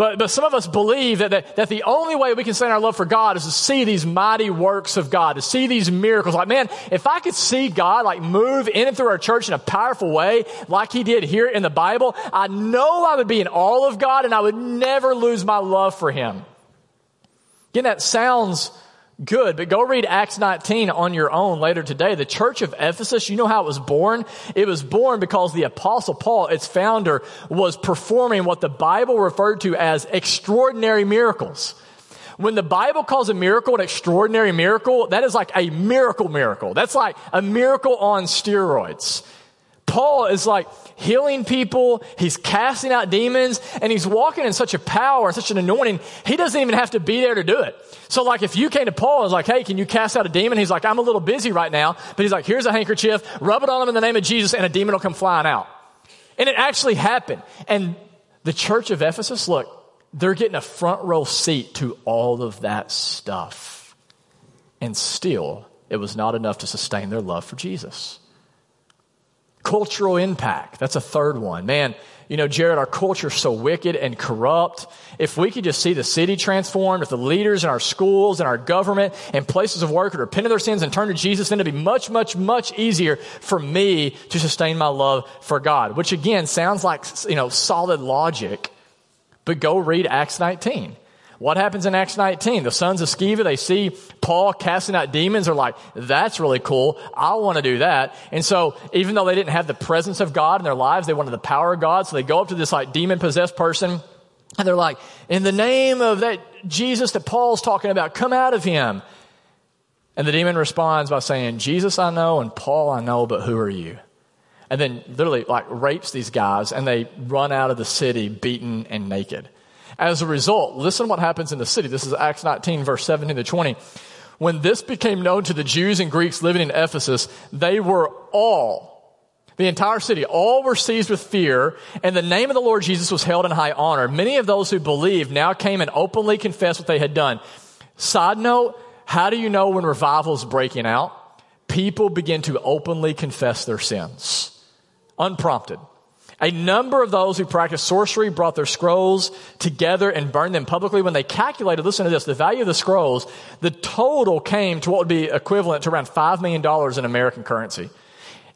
But, 0.00 0.18
but 0.18 0.30
some 0.30 0.44
of 0.44 0.54
us 0.54 0.66
believe 0.66 1.18
that, 1.18 1.30
that, 1.32 1.56
that 1.56 1.68
the 1.68 1.82
only 1.82 2.16
way 2.16 2.32
we 2.32 2.42
can 2.42 2.54
sustain 2.54 2.70
our 2.70 2.80
love 2.80 2.96
for 2.96 3.04
God 3.04 3.36
is 3.36 3.44
to 3.44 3.50
see 3.50 3.84
these 3.84 4.06
mighty 4.06 4.48
works 4.48 4.96
of 4.96 5.10
God, 5.10 5.34
to 5.34 5.42
see 5.42 5.66
these 5.66 5.90
miracles. 5.90 6.34
Like, 6.34 6.48
man, 6.48 6.70
if 6.90 7.06
I 7.06 7.20
could 7.20 7.34
see 7.34 7.68
God 7.68 8.06
like 8.06 8.22
move 8.22 8.66
in 8.66 8.88
and 8.88 8.96
through 8.96 9.08
our 9.08 9.18
church 9.18 9.48
in 9.48 9.52
a 9.52 9.58
powerful 9.58 10.10
way, 10.10 10.46
like 10.68 10.90
he 10.90 11.04
did 11.04 11.22
here 11.22 11.46
in 11.46 11.62
the 11.62 11.68
Bible, 11.68 12.16
I 12.32 12.48
know 12.48 13.04
I 13.04 13.16
would 13.16 13.28
be 13.28 13.42
in 13.42 13.46
all 13.46 13.86
of 13.86 13.98
God 13.98 14.24
and 14.24 14.32
I 14.32 14.40
would 14.40 14.54
never 14.54 15.14
lose 15.14 15.44
my 15.44 15.58
love 15.58 15.94
for 15.94 16.10
him. 16.10 16.46
Again, 17.74 17.84
that 17.84 18.00
sounds 18.00 18.70
good, 19.24 19.56
but 19.56 19.68
go 19.68 19.82
read 19.82 20.06
Acts 20.06 20.38
19 20.38 20.90
on 20.90 21.14
your 21.14 21.30
own 21.30 21.60
later 21.60 21.82
today. 21.82 22.14
The 22.14 22.24
church 22.24 22.62
of 22.62 22.74
Ephesus, 22.78 23.28
you 23.28 23.36
know 23.36 23.46
how 23.46 23.62
it 23.62 23.66
was 23.66 23.78
born? 23.78 24.24
It 24.54 24.66
was 24.66 24.82
born 24.82 25.20
because 25.20 25.52
the 25.52 25.64
apostle 25.64 26.14
Paul, 26.14 26.46
its 26.46 26.66
founder, 26.66 27.22
was 27.48 27.76
performing 27.76 28.44
what 28.44 28.60
the 28.60 28.68
Bible 28.68 29.18
referred 29.18 29.60
to 29.62 29.76
as 29.76 30.06
extraordinary 30.06 31.04
miracles. 31.04 31.74
When 32.36 32.54
the 32.54 32.62
Bible 32.62 33.04
calls 33.04 33.28
a 33.28 33.34
miracle 33.34 33.74
an 33.74 33.82
extraordinary 33.82 34.52
miracle, 34.52 35.08
that 35.08 35.24
is 35.24 35.34
like 35.34 35.50
a 35.54 35.68
miracle 35.68 36.28
miracle. 36.28 36.72
That's 36.72 36.94
like 36.94 37.16
a 37.32 37.42
miracle 37.42 37.96
on 37.96 38.24
steroids. 38.24 39.22
Paul 39.90 40.26
is 40.26 40.46
like 40.46 40.68
healing 40.96 41.44
people, 41.44 42.04
he's 42.16 42.36
casting 42.36 42.92
out 42.92 43.10
demons, 43.10 43.60
and 43.82 43.90
he's 43.90 44.06
walking 44.06 44.44
in 44.44 44.52
such 44.52 44.72
a 44.72 44.78
power 44.78 45.32
such 45.32 45.50
an 45.50 45.58
anointing, 45.58 45.98
he 46.24 46.36
doesn't 46.36 46.60
even 46.60 46.74
have 46.74 46.92
to 46.92 47.00
be 47.00 47.20
there 47.20 47.34
to 47.34 47.42
do 47.42 47.60
it. 47.62 47.74
So 48.10 48.24
like 48.24 48.42
if 48.42 48.56
you 48.56 48.70
came 48.70 48.86
to 48.86 48.92
Paul 48.92 49.18
and 49.18 49.22
was 49.22 49.32
like, 49.32 49.46
hey, 49.46 49.62
can 49.62 49.78
you 49.78 49.86
cast 49.86 50.16
out 50.16 50.26
a 50.26 50.28
demon? 50.28 50.58
He's 50.58 50.70
like, 50.70 50.84
I'm 50.84 50.98
a 50.98 51.02
little 51.02 51.20
busy 51.20 51.52
right 51.52 51.70
now, 51.70 51.92
but 51.92 52.22
he's 52.22 52.32
like, 52.32 52.44
here's 52.44 52.66
a 52.66 52.72
handkerchief, 52.72 53.22
rub 53.40 53.62
it 53.62 53.68
on 53.68 53.82
him 53.82 53.88
in 53.88 53.94
the 53.94 54.00
name 54.00 54.16
of 54.16 54.24
Jesus, 54.24 54.52
and 54.52 54.66
a 54.66 54.68
demon 54.68 54.92
will 54.92 55.00
come 55.00 55.14
flying 55.14 55.46
out. 55.46 55.68
And 56.36 56.48
it 56.48 56.56
actually 56.56 56.94
happened. 56.94 57.40
And 57.68 57.94
the 58.42 58.52
church 58.52 58.90
of 58.90 59.00
Ephesus, 59.00 59.46
look, 59.46 59.68
they're 60.12 60.34
getting 60.34 60.56
a 60.56 60.60
front 60.60 61.04
row 61.04 61.22
seat 61.22 61.74
to 61.74 61.96
all 62.04 62.42
of 62.42 62.62
that 62.62 62.90
stuff. 62.90 63.94
And 64.80 64.96
still, 64.96 65.66
it 65.88 65.98
was 65.98 66.16
not 66.16 66.34
enough 66.34 66.58
to 66.58 66.66
sustain 66.66 67.10
their 67.10 67.20
love 67.20 67.44
for 67.44 67.54
Jesus. 67.54 68.18
Cultural 69.62 70.16
impact. 70.16 70.80
That's 70.80 70.96
a 70.96 71.00
third 71.00 71.38
one. 71.38 71.64
Man, 71.64 71.94
you 72.30 72.36
know, 72.36 72.46
Jared, 72.46 72.78
our 72.78 72.86
culture 72.86 73.26
is 73.26 73.34
so 73.34 73.50
wicked 73.50 73.96
and 73.96 74.16
corrupt. 74.16 74.86
If 75.18 75.36
we 75.36 75.50
could 75.50 75.64
just 75.64 75.82
see 75.82 75.94
the 75.94 76.04
city 76.04 76.36
transformed, 76.36 77.02
if 77.02 77.08
the 77.08 77.18
leaders 77.18 77.64
in 77.64 77.70
our 77.70 77.80
schools 77.80 78.38
and 78.38 78.46
our 78.46 78.56
government 78.56 79.14
and 79.34 79.46
places 79.46 79.82
of 79.82 79.90
work 79.90 80.12
would 80.12 80.20
repent 80.20 80.46
of 80.46 80.50
their 80.50 80.60
sins 80.60 80.82
and 80.82 80.92
turn 80.92 81.08
to 81.08 81.14
Jesus, 81.14 81.48
then 81.48 81.58
it'd 81.58 81.74
be 81.74 81.82
much, 81.82 82.08
much, 82.08 82.36
much 82.36 82.72
easier 82.78 83.16
for 83.16 83.58
me 83.58 84.10
to 84.28 84.38
sustain 84.38 84.78
my 84.78 84.86
love 84.86 85.28
for 85.40 85.58
God. 85.58 85.96
Which 85.96 86.12
again 86.12 86.46
sounds 86.46 86.84
like, 86.84 87.04
you 87.28 87.34
know, 87.34 87.48
solid 87.48 87.98
logic, 87.98 88.70
but 89.44 89.58
go 89.58 89.78
read 89.78 90.06
Acts 90.06 90.38
19. 90.38 90.94
What 91.40 91.56
happens 91.56 91.86
in 91.86 91.94
Acts 91.94 92.18
19? 92.18 92.64
The 92.64 92.70
sons 92.70 93.00
of 93.00 93.08
Sceva, 93.08 93.42
they 93.44 93.56
see 93.56 93.96
Paul 94.20 94.52
casting 94.52 94.94
out 94.94 95.10
demons. 95.10 95.46
They're 95.46 95.54
like, 95.54 95.74
that's 95.94 96.38
really 96.38 96.58
cool. 96.58 97.00
I 97.14 97.36
want 97.36 97.56
to 97.56 97.62
do 97.62 97.78
that. 97.78 98.14
And 98.30 98.44
so 98.44 98.76
even 98.92 99.14
though 99.14 99.24
they 99.24 99.36
didn't 99.36 99.52
have 99.52 99.66
the 99.66 99.72
presence 99.72 100.20
of 100.20 100.34
God 100.34 100.60
in 100.60 100.64
their 100.64 100.74
lives, 100.74 101.06
they 101.06 101.14
wanted 101.14 101.30
the 101.30 101.38
power 101.38 101.72
of 101.72 101.80
God. 101.80 102.06
So 102.06 102.16
they 102.16 102.22
go 102.22 102.42
up 102.42 102.48
to 102.48 102.54
this 102.54 102.74
like 102.74 102.92
demon 102.92 103.18
possessed 103.18 103.56
person 103.56 104.00
and 104.58 104.68
they're 104.68 104.76
like, 104.76 104.98
in 105.30 105.42
the 105.42 105.50
name 105.50 106.02
of 106.02 106.20
that 106.20 106.40
Jesus 106.68 107.12
that 107.12 107.24
Paul's 107.24 107.62
talking 107.62 107.90
about, 107.90 108.12
come 108.12 108.34
out 108.34 108.52
of 108.52 108.62
him. 108.62 109.00
And 110.16 110.28
the 110.28 110.32
demon 110.32 110.58
responds 110.58 111.08
by 111.08 111.20
saying, 111.20 111.56
Jesus 111.56 111.98
I 111.98 112.10
know 112.10 112.40
and 112.40 112.54
Paul 112.54 112.90
I 112.90 113.00
know, 113.00 113.26
but 113.26 113.44
who 113.44 113.56
are 113.56 113.70
you? 113.70 113.98
And 114.68 114.78
then 114.78 115.02
literally 115.08 115.44
like 115.44 115.64
rapes 115.70 116.10
these 116.10 116.28
guys 116.28 116.70
and 116.70 116.86
they 116.86 117.08
run 117.16 117.50
out 117.50 117.70
of 117.70 117.78
the 117.78 117.86
city 117.86 118.28
beaten 118.28 118.86
and 118.88 119.08
naked. 119.08 119.48
As 120.00 120.22
a 120.22 120.26
result, 120.26 120.76
listen 120.76 121.08
what 121.08 121.18
happens 121.18 121.52
in 121.52 121.58
the 121.58 121.66
city. 121.66 121.86
This 121.86 122.06
is 122.06 122.14
Acts 122.14 122.42
19, 122.42 122.84
verse 122.84 123.04
17 123.04 123.36
to 123.36 123.44
20. 123.44 123.76
When 124.38 124.62
this 124.62 124.80
became 124.80 125.20
known 125.20 125.44
to 125.44 125.52
the 125.52 125.62
Jews 125.62 126.00
and 126.00 126.10
Greeks 126.10 126.42
living 126.42 126.62
in 126.62 126.70
Ephesus, 126.70 127.28
they 127.52 127.80
were 127.80 128.08
all, 128.32 129.18
the 129.58 129.68
entire 129.68 130.00
city, 130.00 130.24
all 130.24 130.62
were 130.62 130.74
seized 130.74 131.10
with 131.10 131.20
fear, 131.20 131.76
and 132.02 132.16
the 132.16 132.22
name 132.22 132.48
of 132.48 132.54
the 132.54 132.62
Lord 132.62 132.82
Jesus 132.82 133.12
was 133.12 133.24
held 133.24 133.44
in 133.44 133.50
high 133.50 133.72
honor. 133.72 134.08
Many 134.08 134.38
of 134.38 134.46
those 134.46 134.70
who 134.70 134.80
believed 134.80 135.30
now 135.30 135.52
came 135.52 135.82
and 135.82 135.90
openly 135.92 136.38
confessed 136.38 136.80
what 136.80 136.86
they 136.86 136.98
had 136.98 137.12
done. 137.12 137.38
Side 137.96 138.38
note, 138.38 138.80
how 139.04 139.28
do 139.28 139.36
you 139.36 139.50
know 139.50 139.68
when 139.68 139.84
revival 139.84 140.32
is 140.32 140.46
breaking 140.46 140.86
out? 140.86 141.12
People 141.68 142.08
begin 142.08 142.40
to 142.42 142.58
openly 142.58 143.12
confess 143.12 143.66
their 143.66 143.78
sins. 143.78 144.58
Unprompted. 145.18 145.78
A 146.40 146.50
number 146.50 147.02
of 147.02 147.10
those 147.10 147.36
who 147.36 147.44
practiced 147.44 147.84
sorcery 147.84 148.30
brought 148.30 148.54
their 148.54 148.66
scrolls 148.66 149.30
together 149.58 150.08
and 150.08 150.32
burned 150.32 150.54
them 150.54 150.64
publicly. 150.64 151.02
When 151.02 151.12
they 151.12 151.22
calculated, 151.22 151.84
listen 151.84 152.04
to 152.04 152.10
this, 152.10 152.24
the 152.24 152.34
value 152.34 152.62
of 152.62 152.66
the 152.66 152.74
scrolls, 152.74 153.26
the 153.60 153.70
total 153.70 154.40
came 154.40 154.80
to 154.80 154.90
what 154.90 155.00
would 155.00 155.08
be 155.08 155.24
equivalent 155.24 155.84
to 155.84 155.90
around 155.90 156.06
$5 156.06 156.40
million 156.40 156.64
in 156.98 157.04
American 157.04 157.42
currency. 157.42 157.90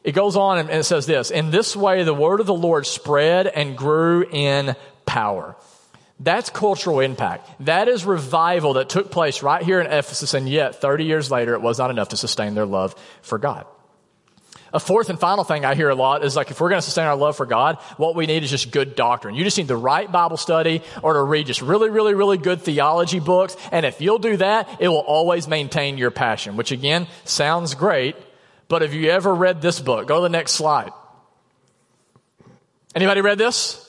It 0.03 0.13
goes 0.13 0.35
on 0.35 0.57
and 0.57 0.69
it 0.69 0.83
says 0.83 1.05
this, 1.05 1.31
in 1.31 1.51
this 1.51 1.75
way 1.75 2.03
the 2.03 2.13
word 2.13 2.39
of 2.39 2.45
the 2.45 2.53
Lord 2.53 2.85
spread 2.85 3.47
and 3.47 3.77
grew 3.77 4.23
in 4.31 4.75
power. 5.05 5.55
That's 6.19 6.49
cultural 6.49 7.01
impact. 7.01 7.49
That 7.65 7.87
is 7.87 8.05
revival 8.05 8.73
that 8.73 8.89
took 8.89 9.11
place 9.11 9.43
right 9.43 9.61
here 9.61 9.81
in 9.81 9.87
Ephesus, 9.87 10.33
and 10.33 10.47
yet 10.47 10.79
30 10.79 11.03
years 11.03 11.29
later, 11.29 11.53
it 11.53 11.61
was 11.61 11.77
not 11.77 11.89
enough 11.89 12.09
to 12.09 12.17
sustain 12.17 12.55
their 12.55 12.65
love 12.65 12.95
for 13.21 13.37
God. 13.37 13.65
A 14.73 14.79
fourth 14.79 15.09
and 15.09 15.19
final 15.19 15.43
thing 15.43 15.63
I 15.63 15.75
hear 15.75 15.89
a 15.89 15.95
lot 15.95 16.25
is 16.25 16.35
like 16.35 16.51
if 16.51 16.59
we're 16.59 16.69
going 16.69 16.79
to 16.79 16.85
sustain 16.85 17.05
our 17.05 17.15
love 17.15 17.37
for 17.37 17.45
God, 17.45 17.77
what 17.97 18.15
we 18.15 18.25
need 18.25 18.43
is 18.43 18.49
just 18.49 18.71
good 18.71 18.95
doctrine. 18.95 19.35
You 19.35 19.43
just 19.43 19.57
need 19.57 19.67
the 19.67 19.77
right 19.77 20.11
Bible 20.11 20.37
study 20.37 20.81
or 21.01 21.13
to 21.13 21.21
read 21.21 21.47
just 21.47 21.61
really, 21.61 21.89
really, 21.89 22.13
really 22.13 22.37
good 22.37 22.61
theology 22.61 23.19
books. 23.19 23.55
And 23.71 23.85
if 23.85 24.01
you'll 24.01 24.19
do 24.19 24.37
that, 24.37 24.81
it 24.81 24.87
will 24.87 24.97
always 24.97 25.47
maintain 25.47 25.97
your 25.97 26.11
passion, 26.11 26.57
which 26.57 26.71
again 26.71 27.07
sounds 27.23 27.73
great. 27.73 28.15
But 28.67 28.81
have 28.81 28.93
you 28.93 29.09
ever 29.11 29.33
read 29.33 29.61
this 29.61 29.79
book? 29.79 30.07
Go 30.07 30.15
to 30.17 30.21
the 30.23 30.29
next 30.29 30.53
slide. 30.53 30.91
Anybody 32.95 33.21
read 33.21 33.37
this? 33.37 33.81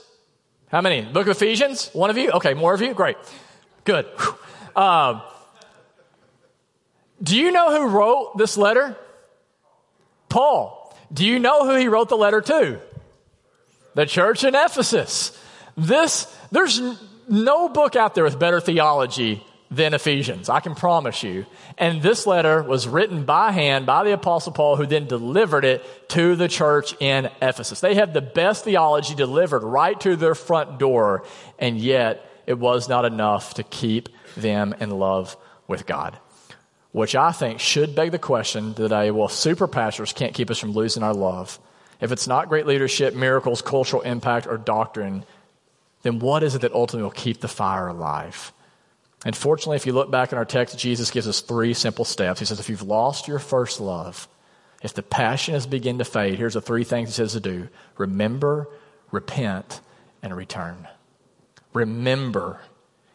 How 0.68 0.80
many? 0.80 1.02
Book 1.02 1.26
of 1.26 1.36
Ephesians? 1.36 1.90
One 1.92 2.10
of 2.10 2.18
you? 2.18 2.32
Okay, 2.32 2.54
more 2.54 2.74
of 2.74 2.82
you? 2.82 2.92
Great. 2.92 3.16
Good. 3.84 4.06
Um, 4.74 5.22
do 7.22 7.36
you 7.36 7.50
know 7.50 7.70
who 7.70 7.88
wrote 7.88 8.36
this 8.36 8.58
letter? 8.58 8.96
Paul. 10.36 10.94
Do 11.10 11.24
you 11.24 11.38
know 11.38 11.64
who 11.64 11.76
he 11.76 11.88
wrote 11.88 12.10
the 12.10 12.16
letter 12.18 12.42
to? 12.42 12.78
The 13.94 14.04
church 14.04 14.44
in 14.44 14.54
Ephesus. 14.54 15.32
This, 15.78 16.26
there's 16.52 16.78
no 17.26 17.70
book 17.70 17.96
out 17.96 18.14
there 18.14 18.24
with 18.24 18.38
better 18.38 18.60
theology 18.60 19.42
than 19.70 19.94
Ephesians. 19.94 20.50
I 20.50 20.60
can 20.60 20.74
promise 20.74 21.22
you. 21.22 21.46
And 21.78 22.02
this 22.02 22.26
letter 22.26 22.62
was 22.62 22.86
written 22.86 23.24
by 23.24 23.50
hand 23.50 23.86
by 23.86 24.04
the 24.04 24.12
apostle 24.12 24.52
Paul 24.52 24.76
who 24.76 24.84
then 24.84 25.06
delivered 25.06 25.64
it 25.64 25.82
to 26.10 26.36
the 26.36 26.48
church 26.48 26.94
in 27.00 27.30
Ephesus. 27.40 27.80
They 27.80 27.94
have 27.94 28.12
the 28.12 28.20
best 28.20 28.62
theology 28.62 29.14
delivered 29.14 29.62
right 29.62 29.98
to 30.00 30.16
their 30.16 30.34
front 30.34 30.78
door. 30.78 31.24
And 31.58 31.78
yet 31.78 32.30
it 32.46 32.58
was 32.58 32.90
not 32.90 33.06
enough 33.06 33.54
to 33.54 33.62
keep 33.62 34.10
them 34.36 34.74
in 34.80 34.90
love 34.90 35.34
with 35.66 35.86
God 35.86 36.18
which 36.96 37.14
I 37.14 37.30
think 37.30 37.60
should 37.60 37.94
beg 37.94 38.10
the 38.10 38.18
question 38.18 38.72
today 38.72 39.10
well, 39.10 39.28
super 39.28 39.68
pastors 39.68 40.14
can't 40.14 40.32
keep 40.32 40.50
us 40.50 40.58
from 40.58 40.72
losing 40.72 41.02
our 41.02 41.12
love. 41.12 41.58
If 42.00 42.10
it's 42.10 42.26
not 42.26 42.48
great 42.48 42.64
leadership, 42.66 43.14
miracles, 43.14 43.60
cultural 43.60 44.00
impact, 44.00 44.46
or 44.46 44.56
doctrine, 44.56 45.26
then 46.00 46.20
what 46.20 46.42
is 46.42 46.54
it 46.54 46.62
that 46.62 46.72
ultimately 46.72 47.02
will 47.02 47.10
keep 47.10 47.42
the 47.42 47.48
fire 47.48 47.88
alive? 47.88 48.50
And 49.26 49.36
fortunately, 49.36 49.76
if 49.76 49.84
you 49.84 49.92
look 49.92 50.10
back 50.10 50.32
in 50.32 50.38
our 50.38 50.46
text, 50.46 50.78
Jesus 50.78 51.10
gives 51.10 51.28
us 51.28 51.42
three 51.42 51.74
simple 51.74 52.06
steps. 52.06 52.40
He 52.40 52.46
says, 52.46 52.60
if 52.60 52.70
you've 52.70 52.80
lost 52.80 53.28
your 53.28 53.40
first 53.40 53.78
love, 53.78 54.26
if 54.82 54.94
the 54.94 55.02
passion 55.02 55.52
has 55.52 55.66
begun 55.66 55.98
to 55.98 56.04
fade, 56.06 56.38
here's 56.38 56.54
the 56.54 56.62
three 56.62 56.84
things 56.84 57.10
he 57.10 57.12
says 57.12 57.34
to 57.34 57.40
do 57.40 57.68
remember, 57.98 58.68
repent, 59.10 59.82
and 60.22 60.34
return. 60.34 60.88
Remember. 61.74 62.58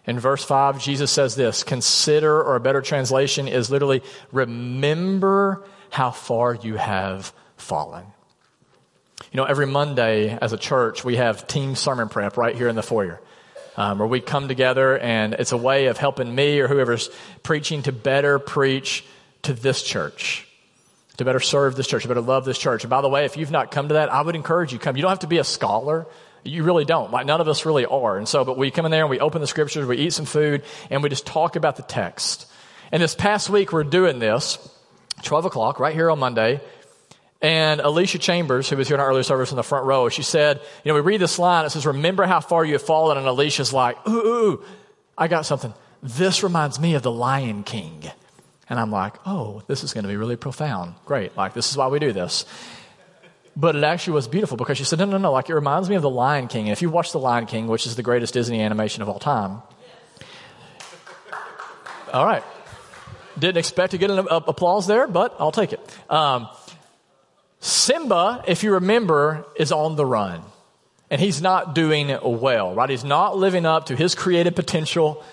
In 0.08 0.20
verse 0.20 0.44
5, 0.44 0.82
Jesus 0.82 1.12
says 1.12 1.36
this 1.36 1.64
consider, 1.64 2.42
or 2.42 2.56
a 2.56 2.60
better 2.60 2.82
translation 2.82 3.48
is 3.48 3.70
literally, 3.70 4.02
remember 4.32 5.64
how 5.90 6.12
far 6.12 6.56
you 6.56 6.76
have 6.76 7.34
fallen. 7.58 8.06
You 9.32 9.38
know, 9.38 9.46
every 9.46 9.68
Monday 9.68 10.38
as 10.42 10.54
a 10.54 10.58
church, 10.58 11.06
we 11.06 11.18
have 11.18 11.48
team 11.48 11.76
sermon 11.76 12.10
prep 12.10 12.38
right 12.38 12.56
here 12.56 12.68
in 12.68 12.76
the 12.76 12.84
foyer. 12.84 13.22
Um, 13.78 14.00
where 14.00 14.08
we 14.08 14.20
come 14.20 14.50
together 14.50 15.00
and 15.00 15.34
it's 15.34 15.54
a 15.54 15.58
way 15.58 15.86
of 15.86 15.98
helping 15.98 16.36
me 16.36 16.60
or 16.60 16.68
whoever's 16.68 17.10
preaching 17.42 17.84
to 17.84 17.94
better 17.94 18.38
preach 18.38 19.06
to 19.44 19.54
this 19.54 19.82
church, 19.82 20.46
to 21.16 21.24
better 21.24 21.40
serve 21.40 21.78
this 21.78 21.88
church, 21.88 22.02
to 22.02 22.10
better 22.10 22.20
love 22.20 22.44
this 22.44 22.58
church. 22.58 22.84
And 22.84 22.90
by 22.90 23.00
the 23.00 23.08
way, 23.08 23.24
if 23.24 23.38
you've 23.38 23.50
not 23.50 23.72
come 23.72 23.88
to 23.88 23.94
that, 23.94 24.12
I 24.12 24.22
would 24.24 24.36
encourage 24.36 24.74
you 24.74 24.80
come. 24.80 24.98
You 24.98 25.04
don't 25.04 25.10
have 25.10 25.20
to 25.20 25.28
be 25.28 25.38
a 25.38 25.46
scholar. 25.46 26.06
You 26.44 26.64
really 26.64 26.86
don't. 26.86 27.12
Like 27.12 27.26
none 27.26 27.42
of 27.42 27.48
us 27.48 27.66
really 27.66 27.86
are. 27.86 28.18
And 28.18 28.28
so, 28.28 28.44
but 28.44 28.58
we 28.58 28.72
come 28.72 28.86
in 28.86 28.92
there 28.92 29.02
and 29.02 29.10
we 29.10 29.20
open 29.20 29.42
the 29.42 29.48
scriptures, 29.48 29.86
we 29.86 29.98
eat 29.98 30.14
some 30.14 30.26
food, 30.26 30.64
and 30.90 31.04
we 31.04 31.10
just 31.10 31.26
talk 31.26 31.56
about 31.56 31.76
the 31.76 31.84
text. 31.84 32.52
And 32.92 33.02
this 33.02 33.16
past 33.16 33.50
week 33.50 33.72
we're 33.72 33.84
doing 33.84 34.20
this, 34.20 34.58
12 35.24 35.46
o'clock, 35.46 35.80
right 35.80 35.94
here 35.94 36.10
on 36.10 36.20
Monday. 36.20 36.62
And 37.42 37.82
Alicia 37.82 38.20
Chambers, 38.20 38.70
who 38.70 38.78
was 38.78 38.88
here 38.88 38.96
in 38.96 39.02
our 39.02 39.08
earlier 39.08 39.24
service 39.24 39.52
in 39.52 39.56
the 39.56 39.64
front 39.64 39.86
row, 39.86 40.10
she 40.10 40.22
said, 40.22 40.62
you 40.84 40.90
know, 40.90 40.96
we 40.96 41.02
read 41.02 41.20
this 41.20 41.40
line, 41.40 41.66
it 41.66 41.72
says, 41.72 41.88
remember 41.88 42.26
how 42.26 42.40
far 42.40 42.64
you 42.64 42.74
have 42.74 42.84
fallen. 42.84 43.18
And 43.18 43.26
Alicia's 43.26 43.74
like, 43.74 43.98
ooh, 44.08 44.12
ooh, 44.12 44.66
I 45.18 45.28
got 45.28 45.46
something. 45.46 45.74
This 46.04 46.44
reminds 46.44 46.80
me 46.80 46.94
of 46.96 47.02
the 47.02 47.12
Lion 47.12 47.64
King. 47.64 48.04
And 48.70 48.80
I'm 48.80 48.92
like, 48.92 49.16
oh, 49.26 49.64
this 49.68 49.84
is 49.84 49.94
going 49.94 50.04
to 50.04 50.08
be 50.08 50.18
really 50.18 50.36
profound. 50.36 50.96
Great. 51.06 51.36
Like, 51.36 51.54
this 51.54 51.72
is 51.72 51.78
why 51.78 51.88
we 51.88 52.00
do 52.00 52.14
this. 52.14 52.46
But 53.56 53.76
it 53.76 53.84
actually 53.84 54.14
was 54.14 54.28
beautiful 54.28 54.56
because 54.56 54.78
she 54.78 54.86
said, 54.86 55.00
no, 55.00 55.06
no, 55.06 55.18
no, 55.18 55.32
like 55.32 55.50
it 55.50 55.56
reminds 55.56 55.90
me 55.90 55.96
of 55.96 56.02
The 56.02 56.10
Lion 56.10 56.48
King. 56.48 56.68
And 56.68 56.72
if 56.72 56.82
you 56.82 56.90
watch 56.90 57.12
The 57.12 57.20
Lion 57.20 57.46
King, 57.46 57.68
which 57.68 57.86
is 57.86 57.96
the 57.96 58.04
greatest 58.04 58.34
Disney 58.34 58.62
animation 58.62 59.02
of 59.02 59.10
all 59.10 59.20
time. 59.20 59.62
All 62.14 62.26
right. 62.26 62.44
Didn't 63.38 63.58
expect 63.58 63.92
to 63.92 63.98
get 63.98 64.10
an 64.10 64.26
applause 64.30 64.88
there, 64.88 65.08
but 65.08 65.36
I'll 65.40 65.52
take 65.52 65.74
it. 65.74 65.80
Um, 66.10 66.48
Simba, 67.60 68.44
if 68.48 68.64
you 68.64 68.74
remember, 68.74 69.46
is 69.56 69.72
on 69.72 69.96
the 69.96 70.06
run. 70.06 70.42
And 71.10 71.20
he's 71.20 71.42
not 71.42 71.76
doing 71.76 72.18
well, 72.24 72.74
right? 72.74 72.90
He's 72.90 73.04
not 73.04 73.38
living 73.38 73.66
up 73.66 73.88
to 73.88 73.96
his 73.98 74.16
creative 74.16 74.56
potential. 74.56 75.24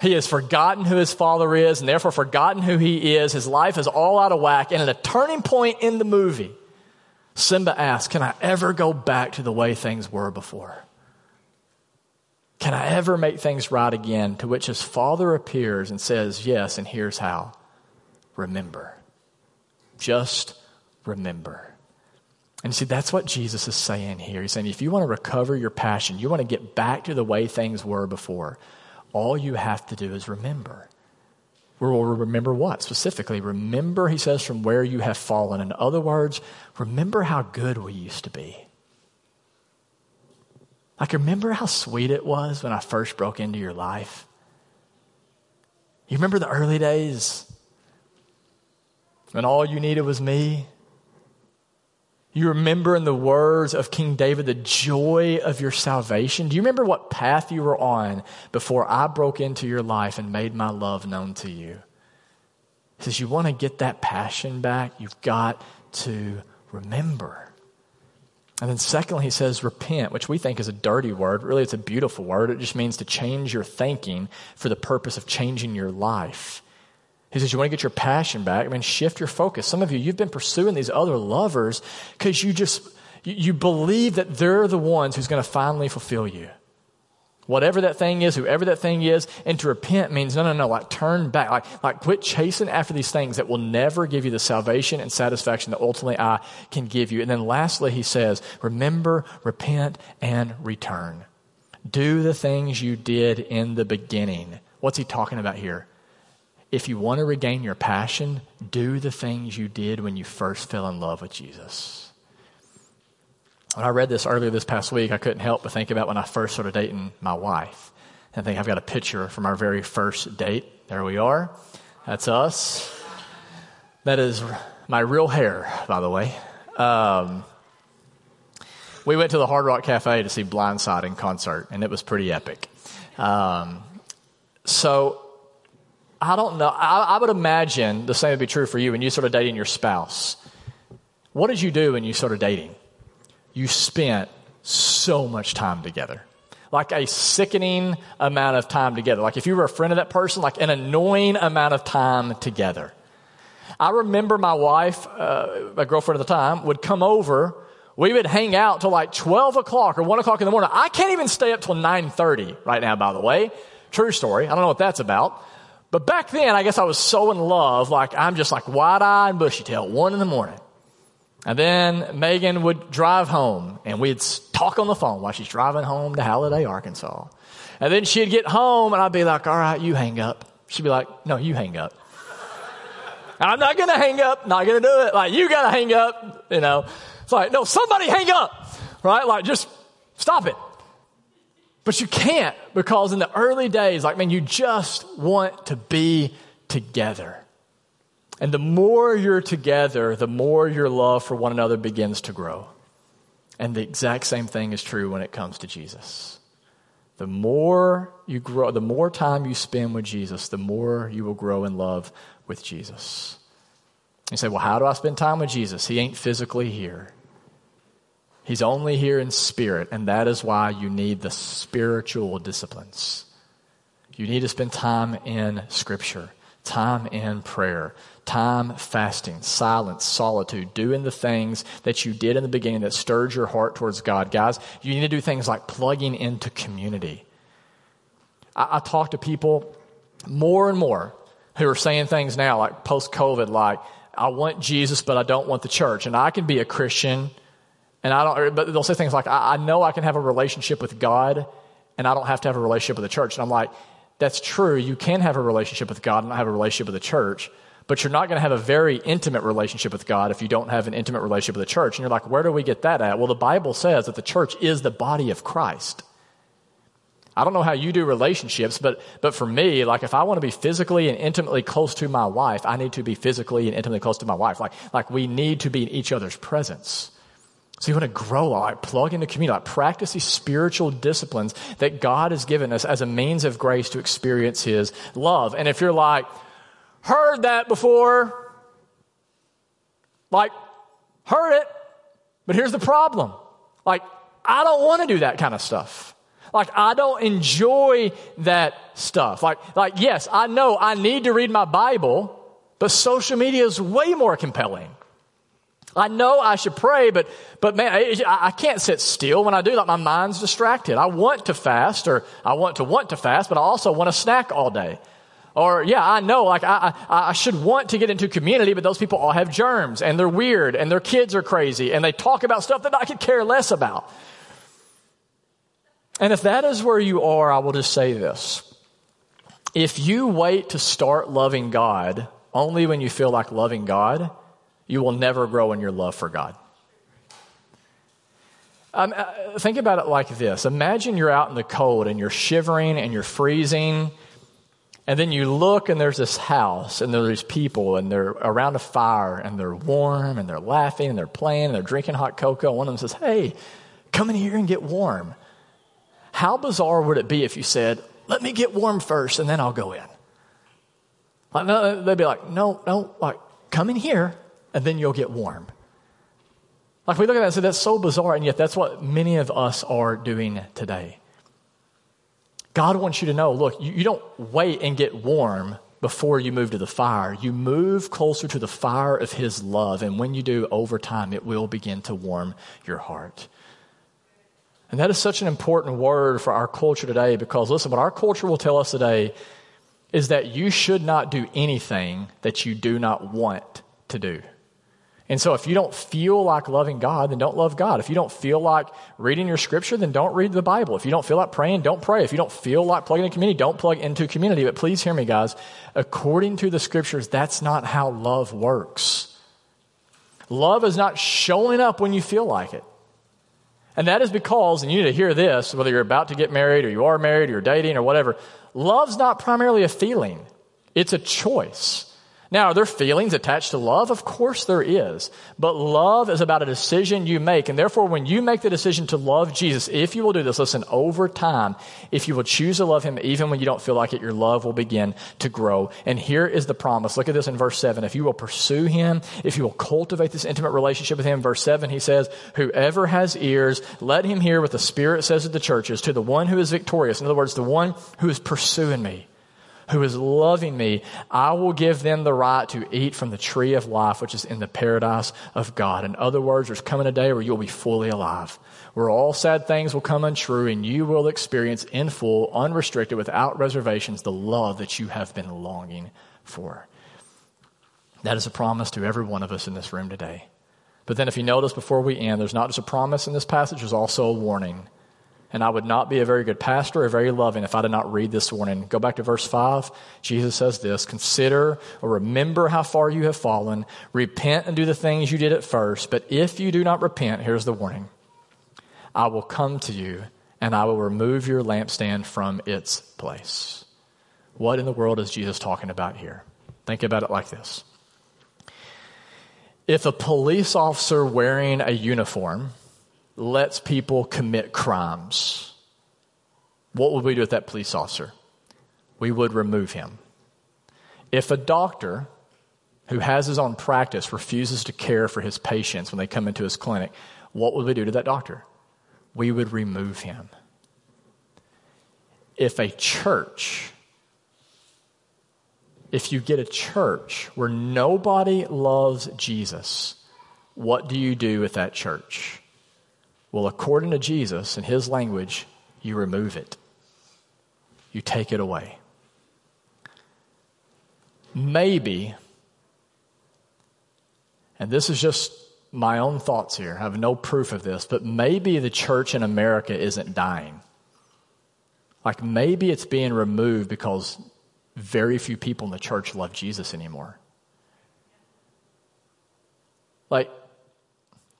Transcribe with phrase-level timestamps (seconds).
[0.00, 3.32] He has forgotten who his father is and therefore forgotten who he is.
[3.32, 4.70] His life is all out of whack.
[4.70, 6.52] And at a turning point in the movie,
[7.36, 10.82] Simba asks, Can I ever go back to the way things were before?
[12.58, 14.36] Can I ever make things right again?
[14.36, 17.52] To which his father appears and says, Yes, and here's how.
[18.36, 18.96] Remember.
[19.98, 20.54] Just
[21.04, 21.74] remember.
[22.64, 24.40] And see, that's what Jesus is saying here.
[24.40, 27.14] He's saying, if you want to recover your passion, you want to get back to
[27.14, 28.58] the way things were before,
[29.12, 30.88] all you have to do is remember.
[31.78, 32.82] We'll remember what?
[32.82, 35.60] Specifically, remember, he says, from where you have fallen.
[35.60, 36.40] In other words,
[36.78, 38.56] remember how good we used to be.
[40.98, 44.26] Like, remember how sweet it was when I first broke into your life?
[46.08, 47.50] You remember the early days
[49.32, 50.66] when all you needed was me?
[52.36, 56.48] You remember in the words of King David the joy of your salvation?
[56.48, 58.22] Do you remember what path you were on
[58.52, 61.78] before I broke into your life and made my love known to you?
[62.98, 64.92] He says, You want to get that passion back?
[64.98, 67.54] You've got to remember.
[68.60, 71.42] And then, secondly, he says, repent, which we think is a dirty word.
[71.42, 72.50] Really, it's a beautiful word.
[72.50, 76.62] It just means to change your thinking for the purpose of changing your life.
[77.36, 78.64] He says, You want to get your passion back?
[78.64, 79.66] I mean, shift your focus.
[79.66, 81.82] Some of you, you've been pursuing these other lovers
[82.16, 82.88] because you just,
[83.24, 86.48] you believe that they're the ones who's going to finally fulfill you.
[87.44, 90.66] Whatever that thing is, whoever that thing is, and to repent means no, no, no,
[90.66, 94.30] like turn back, like, like quit chasing after these things that will never give you
[94.30, 97.20] the salvation and satisfaction that ultimately I can give you.
[97.20, 101.26] And then lastly, he says, remember, repent, and return.
[101.88, 104.58] Do the things you did in the beginning.
[104.80, 105.86] What's he talking about here?
[106.70, 110.70] If you want to regain your passion, do the things you did when you first
[110.70, 112.12] fell in love with Jesus.
[113.74, 116.16] When I read this earlier this past week, I couldn't help but think about when
[116.16, 117.92] I first started dating my wife.
[118.34, 120.88] I think I've got a picture from our very first date.
[120.88, 121.50] There we are.
[122.06, 123.02] That's us.
[124.04, 124.42] That is
[124.88, 126.34] my real hair, by the way.
[126.76, 127.44] Um,
[129.06, 132.02] we went to the Hard Rock Cafe to see Blindside in concert, and it was
[132.02, 132.68] pretty epic.
[133.16, 133.82] Um,
[134.64, 135.25] so
[136.20, 136.68] I don't know.
[136.68, 139.54] I, I, would imagine the same would be true for you when you started dating
[139.54, 140.36] your spouse.
[141.32, 142.74] What did you do when you started dating?
[143.52, 144.30] You spent
[144.62, 146.22] so much time together.
[146.72, 149.20] Like a sickening amount of time together.
[149.20, 152.34] Like if you were a friend of that person, like an annoying amount of time
[152.36, 152.92] together.
[153.78, 157.54] I remember my wife, uh, my girlfriend at the time, would come over.
[157.96, 160.70] We would hang out till like 12 o'clock or 1 o'clock in the morning.
[160.72, 163.50] I can't even stay up till 9.30 right now, by the way.
[163.90, 164.46] True story.
[164.46, 165.42] I don't know what that's about.
[165.90, 169.02] But back then, I guess I was so in love, like I'm just like wide
[169.02, 170.58] eyed and bushy tail, one in the morning.
[171.46, 174.20] And then Megan would drive home and we'd
[174.52, 177.28] talk on the phone while she's driving home to Halliday, Arkansas.
[177.78, 180.44] And then she'd get home and I'd be like, all right, you hang up.
[180.66, 181.94] She'd be like, no, you hang up.
[183.40, 185.14] I'm not going to hang up, not going to do it.
[185.14, 186.84] Like, you got to hang up, you know.
[187.22, 188.68] It's like, no, somebody hang up,
[189.04, 189.24] right?
[189.24, 189.68] Like, just
[190.16, 190.56] stop it.
[191.86, 196.34] But you can't because in the early days, like, man, you just want to be
[196.66, 197.38] together.
[198.40, 202.66] And the more you're together, the more your love for one another begins to grow.
[203.60, 206.40] And the exact same thing is true when it comes to Jesus.
[207.18, 211.34] The more you grow, the more time you spend with Jesus, the more you will
[211.34, 212.10] grow in love
[212.48, 213.38] with Jesus.
[214.32, 215.86] You say, well, how do I spend time with Jesus?
[215.86, 217.12] He ain't physically here.
[218.46, 223.24] He's only here in spirit, and that is why you need the spiritual disciplines.
[224.14, 226.30] You need to spend time in Scripture,
[226.62, 232.48] time in prayer, time fasting, silence, solitude, doing the things that you did in the
[232.48, 234.30] beginning that stirred your heart towards God.
[234.30, 237.24] Guys, you need to do things like plugging into community.
[238.54, 239.76] I, I talk to people
[240.24, 241.16] more and more
[241.56, 243.80] who are saying things now, like post COVID, like,
[244.14, 246.06] I want Jesus, but I don't want the church.
[246.06, 247.30] And I can be a Christian
[248.06, 250.20] and I don't, but they'll say things like, I, I know I can have a
[250.20, 251.44] relationship with God
[251.98, 253.34] and I don't have to have a relationship with the church.
[253.34, 253.68] And I'm like,
[254.20, 254.76] that's true.
[254.76, 257.50] You can have a relationship with God and not have a relationship with the church,
[257.88, 260.68] but you're not going to have a very intimate relationship with God if you don't
[260.68, 261.98] have an intimate relationship with the church.
[261.98, 263.18] And you're like, where do we get that at?
[263.18, 266.04] Well, the Bible says that the church is the body of Christ.
[267.36, 270.38] I don't know how you do relationships, but, but for me, like if I want
[270.38, 273.76] to be physically and intimately close to my wife, I need to be physically and
[273.76, 274.60] intimately close to my wife.
[274.60, 277.10] Like, like we need to be in each other's presence.
[277.80, 282.00] So you want to grow, like plug into community, like practice these spiritual disciplines that
[282.00, 285.54] God has given us as a means of grace to experience His love.
[285.54, 286.24] And if you're like,
[287.02, 288.32] heard that before,
[290.30, 290.52] like,
[291.24, 291.66] heard it,
[292.46, 293.32] but here's the problem.
[293.84, 294.02] Like,
[294.44, 296.14] I don't want to do that kind of stuff.
[296.54, 299.42] Like, I don't enjoy that stuff.
[299.42, 302.40] Like, like, yes, I know I need to read my Bible,
[302.78, 304.88] but social media is way more compelling.
[305.96, 307.26] I know I should pray, but,
[307.60, 309.86] but man, I, I can't sit still when I do that.
[309.86, 310.98] My mind's distracted.
[310.98, 314.08] I want to fast or I want to want to fast, but I also want
[314.08, 314.98] to snack all day.
[315.54, 318.84] Or, yeah, I know, like, I, I, I should want to get into community, but
[318.84, 322.12] those people all have germs and they're weird and their kids are crazy and they
[322.12, 324.12] talk about stuff that I could care less about.
[326.20, 328.62] And if that is where you are, I will just say this.
[329.74, 334.30] If you wait to start loving God only when you feel like loving God,
[334.86, 336.56] you will never grow in your love for God.
[338.94, 342.30] Um, uh, think about it like this Imagine you're out in the cold and you're
[342.30, 344.10] shivering and you're freezing,
[345.06, 348.78] and then you look and there's this house and there's people and they're around a
[348.78, 352.72] fire and they're warm and they're laughing and they're playing and they're drinking hot cocoa.
[352.72, 353.54] One of them says, Hey,
[354.12, 355.34] come in here and get warm.
[356.32, 359.60] How bizarre would it be if you said, Let me get warm first and then
[359.60, 360.02] I'll go in?
[361.52, 363.36] Like, no, they'd be like, No, no, like,
[363.70, 364.34] come in here
[364.76, 365.66] and then you'll get warm.
[367.06, 369.36] Like, we look at that and say, That's so bizarre, and yet that's what many
[369.36, 371.18] of us are doing today.
[372.74, 376.52] God wants you to know look, you, you don't wait and get warm before you
[376.52, 377.34] move to the fire.
[377.40, 381.32] You move closer to the fire of His love, and when you do, over time,
[381.32, 383.48] it will begin to warm your heart.
[384.90, 388.10] And that is such an important word for our culture today because, listen, what our
[388.10, 389.32] culture will tell us today
[390.12, 394.42] is that you should not do anything that you do not want to do.
[395.28, 397.98] And so if you don't feel like loving God, then don't love God.
[397.98, 398.86] If you don't feel like
[399.18, 400.94] reading your scripture, then don't read the Bible.
[400.94, 402.22] If you don't feel like praying, don't pray.
[402.22, 404.62] If you don't feel like plugging in community, don't plug into community.
[404.64, 405.56] But please hear me, guys.
[405.96, 409.36] According to the scriptures, that's not how love works.
[410.48, 412.84] Love is not showing up when you feel like it.
[413.96, 416.52] And that is because, and you need to hear this, whether you're about to get
[416.52, 418.36] married or you are married or you're dating or whatever,
[418.74, 420.38] love's not primarily a feeling.
[420.94, 422.12] It's a choice.
[422.50, 424.10] Now, are there feelings attached to love?
[424.10, 425.30] Of course there is.
[425.58, 427.68] But love is about a decision you make.
[427.68, 430.58] And therefore, when you make the decision to love Jesus, if you will do this,
[430.58, 431.74] listen, over time,
[432.12, 434.32] if you will choose to love him even when you don't feel like it, your
[434.32, 435.90] love will begin to grow.
[436.04, 437.16] And here is the promise.
[437.16, 438.04] Look at this in verse 7.
[438.04, 441.62] If you will pursue him, if you will cultivate this intimate relationship with him, verse
[441.62, 445.60] 7, he says, Whoever has ears, let him hear what the Spirit says to the
[445.60, 447.20] churches, to the one who is victorious.
[447.20, 449.26] In other words, the one who is pursuing me
[449.90, 453.74] who is loving me, I will give them the right to eat from the tree
[453.74, 456.04] of life, which is in the paradise of God.
[456.04, 458.58] In other words, there's coming a day where you'll be fully alive,
[458.94, 463.58] where all sad things will come untrue and you will experience in full, unrestricted, without
[463.58, 466.10] reservations, the love that you have been longing
[466.42, 466.88] for.
[468.22, 470.46] That is a promise to every one of us in this room today.
[471.04, 473.44] But then, if you notice before we end, there's not just a promise in this
[473.44, 474.88] passage, there's also a warning.
[475.52, 477.90] And I would not be a very good pastor or very loving if I did
[477.90, 478.86] not read this warning.
[478.88, 479.90] Go back to verse 5.
[480.20, 483.86] Jesus says this Consider or remember how far you have fallen.
[484.12, 486.10] Repent and do the things you did at first.
[486.10, 488.08] But if you do not repent, here's the warning
[489.14, 490.24] I will come to you
[490.60, 493.84] and I will remove your lampstand from its place.
[494.54, 496.44] What in the world is Jesus talking about here?
[496.86, 497.84] Think about it like this.
[499.86, 502.70] If a police officer wearing a uniform
[503.36, 505.74] lets people commit crimes,
[506.92, 508.32] what would we do with that police officer?
[509.18, 510.18] We would remove him.
[511.30, 512.28] If a doctor
[513.08, 516.64] who has his own practice refuses to care for his patients when they come into
[516.64, 517.12] his clinic,
[517.52, 518.64] what would we do to that doctor?
[519.34, 520.48] We would remove him.
[522.56, 523.92] If a church,
[526.10, 530.14] if you get a church where nobody loves Jesus,
[530.74, 532.62] what do you do with that church?
[533.56, 535.66] Well, according to Jesus and his language,
[536.02, 536.76] you remove it,
[538.12, 538.98] you take it away.
[541.54, 542.34] Maybe,
[544.78, 545.52] and this is just
[545.90, 549.42] my own thoughts here, I have no proof of this, but maybe the church in
[549.42, 550.82] America isn't dying.
[552.26, 554.36] Like maybe it's being removed because
[554.96, 557.38] very few people in the church love Jesus anymore.
[560.28, 560.50] Like,